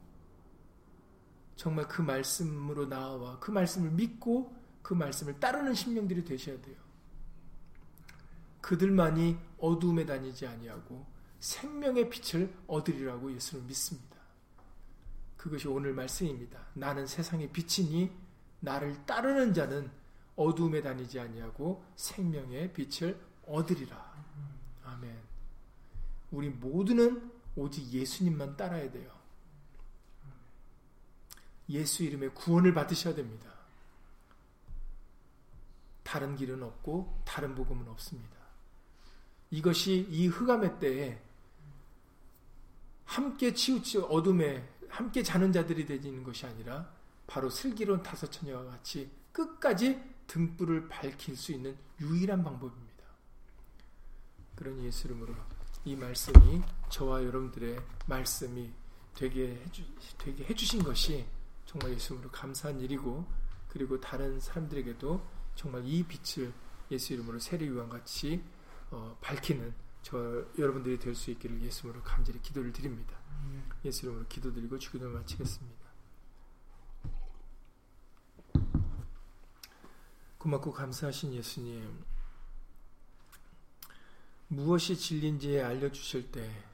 정말 1.55 1.87
그 1.87 2.03
말씀으로 2.03 2.89
나와 2.89 3.39
그 3.39 3.53
말씀을 3.53 3.93
믿고 3.93 4.55
그 4.83 4.93
말씀을 4.93 5.39
따르는 5.39 5.73
심령들이 5.75 6.25
되셔야 6.25 6.61
돼요. 6.62 6.77
그들만이 8.61 9.39
어두움에 9.59 10.05
다니지 10.05 10.49
아니하고 10.49 11.07
생명의 11.39 12.11
빛을 12.11 12.53
얻으리라고 12.66 13.33
예수는 13.33 13.69
믿습니다. 13.69 14.16
그것이 15.37 15.69
오늘 15.69 15.95
말씀입니다. 15.95 16.59
나는 16.75 17.07
세상의 17.07 17.53
빛이니 17.53 18.11
나를 18.61 19.07
따르는 19.07 19.55
자는 19.55 19.97
어두움에 20.39 20.80
다니지 20.80 21.18
아니하고 21.18 21.84
생명의 21.97 22.72
빛을 22.72 23.20
얻으리라. 23.45 24.14
아멘. 24.84 25.18
우리 26.30 26.49
모두는 26.49 27.32
오직 27.57 27.93
예수님만 27.93 28.57
따라야 28.57 28.91
돼요. 28.91 29.11
예수 31.68 32.05
이름의 32.05 32.34
구원을 32.34 32.72
받으셔야 32.72 33.14
됩니다. 33.14 33.53
다른 36.05 36.36
길은 36.36 36.62
없고 36.62 37.22
다른 37.26 37.55
복음은 37.55 37.89
없습니다. 37.89 38.39
이것이 39.51 40.07
이 40.09 40.28
흑암의 40.28 40.78
때에 40.78 41.20
함께 43.05 43.53
치우치 43.53 43.99
어둠에 43.99 44.66
함께 44.89 45.22
자는 45.22 45.53
자들이 45.53 45.84
되는 45.84 46.22
것이 46.22 46.47
아니라 46.47 46.91
바로 47.26 47.51
슬기로운 47.51 48.03
다섯 48.03 48.30
처녀와 48.30 48.64
같이 48.64 49.11
끝까지 49.32 50.18
등불을 50.29 50.89
밝힐 50.89 51.37
수 51.37 51.53
있는 51.53 51.76
유일한 52.01 52.45
방법입니다. 52.45 53.05
그런 54.55 54.81
예수 54.85 55.09
이름으로 55.09 55.35
이 55.85 55.97
말씀이 55.97 56.62
저와 56.91 57.24
여러분들의 57.24 57.81
말씀이 58.07 58.72
되게 59.14 59.57
해주, 59.64 59.83
되게 60.16 60.45
해주신 60.45 60.85
것이 60.85 61.26
정말 61.66 61.93
예수 61.93 62.12
이름으로 62.12 62.31
감사한 62.31 62.81
일이고 62.81 63.26
그리고 63.68 64.01
다른 64.01 64.39
사람들에게도 64.39 65.20
정말 65.57 65.85
이 65.85 66.05
빛을 66.05 66.53
예수 66.91 67.12
이름으로 67.14 67.39
세례요한 67.41 67.89
같이 67.89 68.43
어, 68.91 69.16
밝히는 69.20 69.74
저 70.03 70.45
여러분들이 70.59 70.99
될 70.99 71.14
수 71.14 71.31
있기를 71.33 71.61
예수님으로 71.62 72.03
간절히 72.03 72.41
기도를 72.41 72.72
드립니다. 72.72 73.16
예수 73.85 74.07
이름으로 74.07 74.26
기도드리고 74.29 74.79
주기도 74.79 75.09
마치겠습니다. 75.11 75.78
고맙고 80.49 80.72
감사하신 80.72 81.34
예수님, 81.34 82.05
무엇이 84.49 84.96
진리인지 84.96 85.61
알려주실 85.61 86.32
때, 86.32 86.64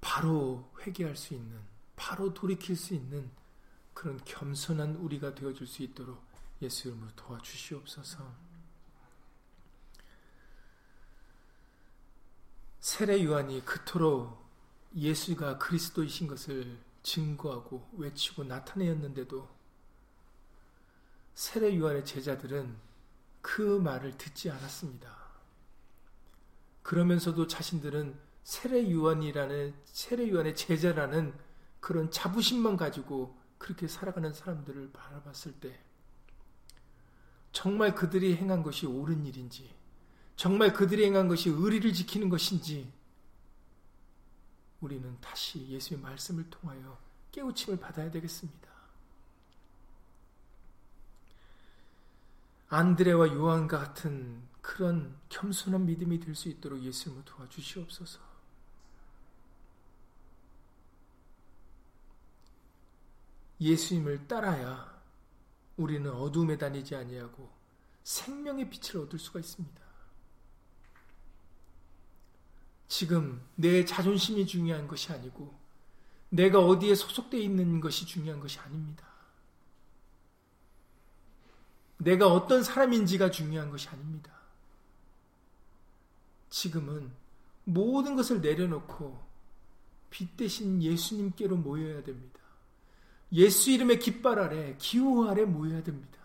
바로 0.00 0.70
회개할 0.80 1.16
수 1.16 1.34
있는, 1.34 1.60
바로 1.96 2.32
돌이킬 2.32 2.76
수 2.76 2.94
있는 2.94 3.28
그런 3.92 4.20
겸손한 4.24 4.94
우리가 4.96 5.34
되어줄 5.34 5.66
수 5.66 5.82
있도록 5.82 6.22
예수 6.62 6.88
이름으로 6.88 7.10
도와주시옵소서. 7.16 8.50
세례 12.78 13.24
요한이 13.24 13.64
그토록 13.64 14.40
예수가 14.94 15.58
그리스도이신 15.58 16.28
것을 16.28 16.89
증거하고 17.02 17.88
외치고 17.92 18.44
나타내었는데도 18.44 19.48
세례 21.34 21.76
요한의 21.78 22.04
제자들은 22.04 22.76
그 23.40 23.62
말을 23.78 24.18
듣지 24.18 24.50
않았습니다. 24.50 25.16
그러면서도 26.82 27.46
자신들은 27.46 28.18
세례 28.42 28.90
요한이라는 28.90 29.74
세례 29.84 30.30
요한의 30.30 30.56
제자라는 30.56 31.34
그런 31.80 32.10
자부심만 32.10 32.76
가지고 32.76 33.38
그렇게 33.58 33.88
살아가는 33.88 34.32
사람들을 34.32 34.90
바라봤을 34.92 35.52
때 35.60 35.78
정말 37.52 37.94
그들이 37.94 38.36
행한 38.36 38.62
것이 38.62 38.86
옳은 38.86 39.26
일인지 39.26 39.74
정말 40.36 40.72
그들이 40.72 41.04
행한 41.04 41.28
것이 41.28 41.50
의리를 41.50 41.92
지키는 41.92 42.28
것인지 42.28 42.90
우리는 44.80 45.20
다시 45.20 45.66
예수의 45.68 46.00
말씀을 46.00 46.48
통하여 46.50 46.98
깨우침을 47.32 47.78
받아야 47.78 48.10
되겠습니다. 48.10 48.70
안드레와 52.68 53.28
요한과 53.34 53.78
같은 53.78 54.42
그런 54.60 55.16
겸손한 55.28 55.86
믿음이 55.86 56.20
될 56.20 56.34
수 56.34 56.48
있도록 56.48 56.80
예수님을 56.82 57.24
도와주시옵소서. 57.24 58.20
예수님을 63.60 64.26
따라야 64.26 65.00
우리는 65.76 66.10
어둠에 66.10 66.56
다니지 66.56 66.94
아니하고 66.96 67.50
생명의 68.04 68.70
빛을 68.70 69.02
얻을 69.04 69.18
수가 69.18 69.40
있습니다. 69.40 69.80
지금 72.90 73.40
내 73.54 73.84
자존심이 73.84 74.44
중요한 74.44 74.88
것이 74.88 75.12
아니고 75.12 75.54
내가 76.28 76.58
어디에 76.58 76.96
소속되어 76.96 77.38
있는 77.38 77.80
것이 77.80 78.04
중요한 78.04 78.40
것이 78.40 78.58
아닙니다. 78.58 79.06
내가 81.98 82.26
어떤 82.26 82.64
사람인지가 82.64 83.30
중요한 83.30 83.70
것이 83.70 83.88
아닙니다. 83.88 84.32
지금은 86.50 87.12
모든 87.62 88.16
것을 88.16 88.40
내려놓고 88.40 89.24
빛 90.10 90.36
대신 90.36 90.82
예수님께로 90.82 91.56
모여야 91.56 92.02
됩니다. 92.02 92.40
예수 93.30 93.70
이름의 93.70 94.00
깃발 94.00 94.40
아래, 94.40 94.76
기호 94.78 95.28
아래 95.28 95.44
모여야 95.44 95.84
됩니다. 95.84 96.18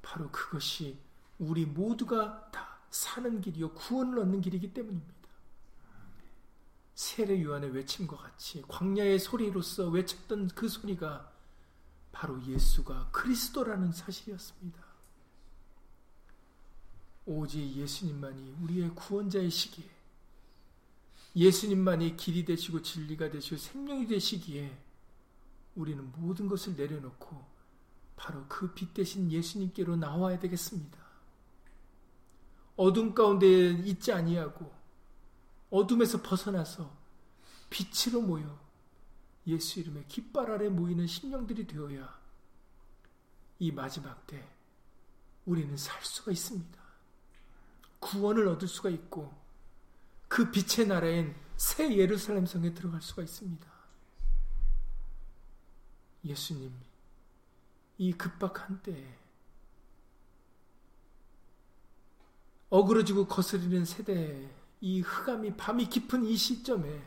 바로 0.00 0.30
그것이 0.30 0.96
우리 1.40 1.66
모두가 1.66 2.50
다 2.52 2.73
사는 2.94 3.40
길이요 3.40 3.72
구원을 3.72 4.20
얻는 4.20 4.40
길이기 4.40 4.72
때문입니다. 4.72 5.14
세례 6.94 7.42
요한의 7.42 7.70
외침과 7.70 8.16
같이 8.16 8.62
광야의 8.68 9.18
소리로서 9.18 9.88
외쳤던 9.88 10.46
그 10.54 10.68
소리가 10.68 11.32
바로 12.12 12.40
예수가 12.44 13.10
그리스도라는 13.10 13.90
사실이었습니다. 13.90 14.80
오직 17.26 17.58
예수님만이 17.74 18.54
우리의 18.62 18.94
구원자의 18.94 19.50
시기에 19.50 19.90
예수님만이 21.34 22.16
길이 22.16 22.44
되시고 22.44 22.80
진리가 22.82 23.28
되시고 23.32 23.56
생명이 23.56 24.06
되시기에 24.06 24.78
우리는 25.74 26.12
모든 26.12 26.46
것을 26.46 26.76
내려놓고 26.76 27.44
바로 28.14 28.46
그 28.46 28.72
빛 28.72 28.94
대신 28.94 29.32
예수님께로 29.32 29.96
나와야 29.96 30.38
되겠습니다. 30.38 31.03
어둠 32.76 33.14
가운데 33.14 33.70
있지 33.70 34.12
아니하고 34.12 34.72
어둠에서 35.70 36.22
벗어나서 36.22 36.90
빛으로 37.70 38.20
모여 38.20 38.58
예수 39.46 39.80
이름의 39.80 40.06
깃발 40.08 40.50
아래 40.50 40.68
모이는 40.68 41.06
심령들이 41.06 41.66
되어야 41.66 42.20
이 43.58 43.72
마지막 43.72 44.26
때 44.26 44.46
우리는 45.44 45.76
살 45.76 46.02
수가 46.02 46.32
있습니다. 46.32 46.82
구원을 48.00 48.48
얻을 48.48 48.68
수가 48.68 48.90
있고 48.90 49.32
그 50.28 50.50
빛의 50.50 50.88
나라엔 50.88 51.34
새 51.56 51.96
예루살렘 51.96 52.46
성에 52.46 52.74
들어갈 52.74 53.00
수가 53.00 53.22
있습니다. 53.22 53.72
예수님, 56.24 56.72
이 57.98 58.12
급박한 58.12 58.82
때에 58.82 59.18
어그러지고 62.74 63.28
거스리는 63.28 63.84
세대에 63.84 64.50
이 64.80 65.00
흑암이 65.00 65.56
밤이 65.56 65.88
깊은 65.88 66.24
이 66.24 66.36
시점에 66.36 67.04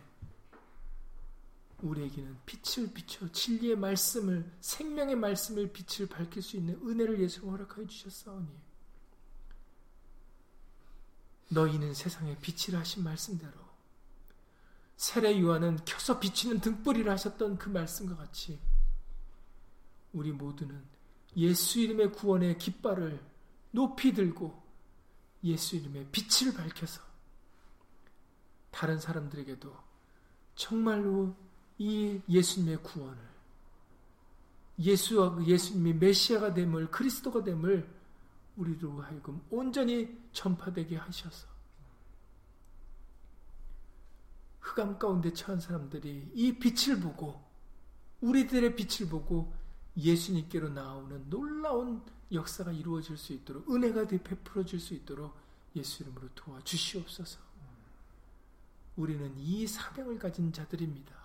우리에게는 1.81 2.37
빛을 2.45 2.93
비춰 2.93 3.29
진리의 3.29 3.75
말씀을 3.75 4.49
생명의 4.61 5.17
말씀을 5.17 5.73
빛을 5.73 6.07
밝힐 6.07 6.41
수 6.41 6.55
있는 6.55 6.75
은혜를 6.75 7.19
예수가 7.19 7.51
허락하여 7.51 7.85
주셨사오니 7.85 8.47
너희는 11.49 11.93
세상에 11.93 12.37
빛이라 12.39 12.79
하신 12.79 13.03
말씀대로 13.03 13.51
세례 14.95 15.37
요한은 15.37 15.79
켜서 15.83 16.17
비치는 16.17 16.61
등불이라 16.61 17.11
하셨던 17.11 17.57
그 17.57 17.67
말씀과 17.67 18.15
같이 18.15 18.57
우리 20.13 20.31
모두는 20.31 20.81
예수 21.35 21.81
이름의 21.81 22.13
구원의 22.13 22.57
깃발을 22.57 23.21
높이 23.71 24.13
들고 24.13 24.66
예수 25.47 25.75
이름의 25.75 26.07
빛을 26.11 26.53
밝혀서 26.53 27.01
다른 28.71 28.99
사람들에게도 28.99 29.75
정말로 30.55 31.35
이 31.77 32.21
예수님의 32.29 32.83
구원을 32.83 33.17
예수와 34.79 35.45
예수님이 35.45 35.93
메시아가 35.93 36.53
됨을 36.53 36.91
그리스도가 36.91 37.43
됨을 37.43 37.87
우리로 38.57 39.01
하여금 39.01 39.41
온전히 39.49 40.15
전파되게 40.31 40.97
하셔서 40.97 41.47
흑암 44.59 44.99
가운데 44.99 45.33
처한 45.33 45.59
사람들이 45.59 46.31
이 46.33 46.59
빛을 46.59 46.99
보고 46.99 47.41
우리들의 48.21 48.75
빛을 48.75 49.09
보고 49.09 49.53
예수님께로 49.97 50.69
나오는 50.69 51.29
놀라운 51.29 52.03
역사가 52.31 52.71
이루어질 52.71 53.17
수 53.17 53.33
있도록 53.33 53.69
은혜가 53.69 54.07
베풀어질 54.07 54.79
수 54.79 54.93
있도록 54.93 55.35
예수 55.75 56.03
이름으로 56.03 56.29
도와주시옵소서. 56.35 57.39
우리는 58.95 59.33
이 59.37 59.67
사명을 59.67 60.17
가진 60.17 60.51
자들입니다. 60.51 61.15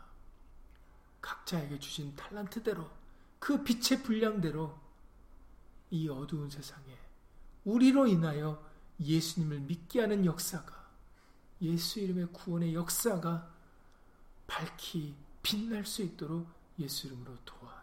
각자에게 1.21 1.79
주신 1.79 2.15
탈란트대로 2.17 2.91
그 3.39 3.63
빛의 3.63 4.03
분량대로 4.03 4.79
이 5.91 6.09
어두운 6.09 6.51
세상에 6.51 6.99
우리로 7.65 8.07
인하여 8.07 8.65
예수님을 9.01 9.61
믿게 9.61 10.01
하는 10.01 10.25
역사가 10.25 10.91
예수 11.63 12.01
이름의 12.01 12.29
구원의 12.33 12.75
역사가 12.75 13.51
밝히 14.47 15.15
빛날 15.43 15.87
수 15.87 16.03
있도록 16.03 16.47
예수 16.79 17.07
이름으로 17.07 17.37
도와 17.45 17.82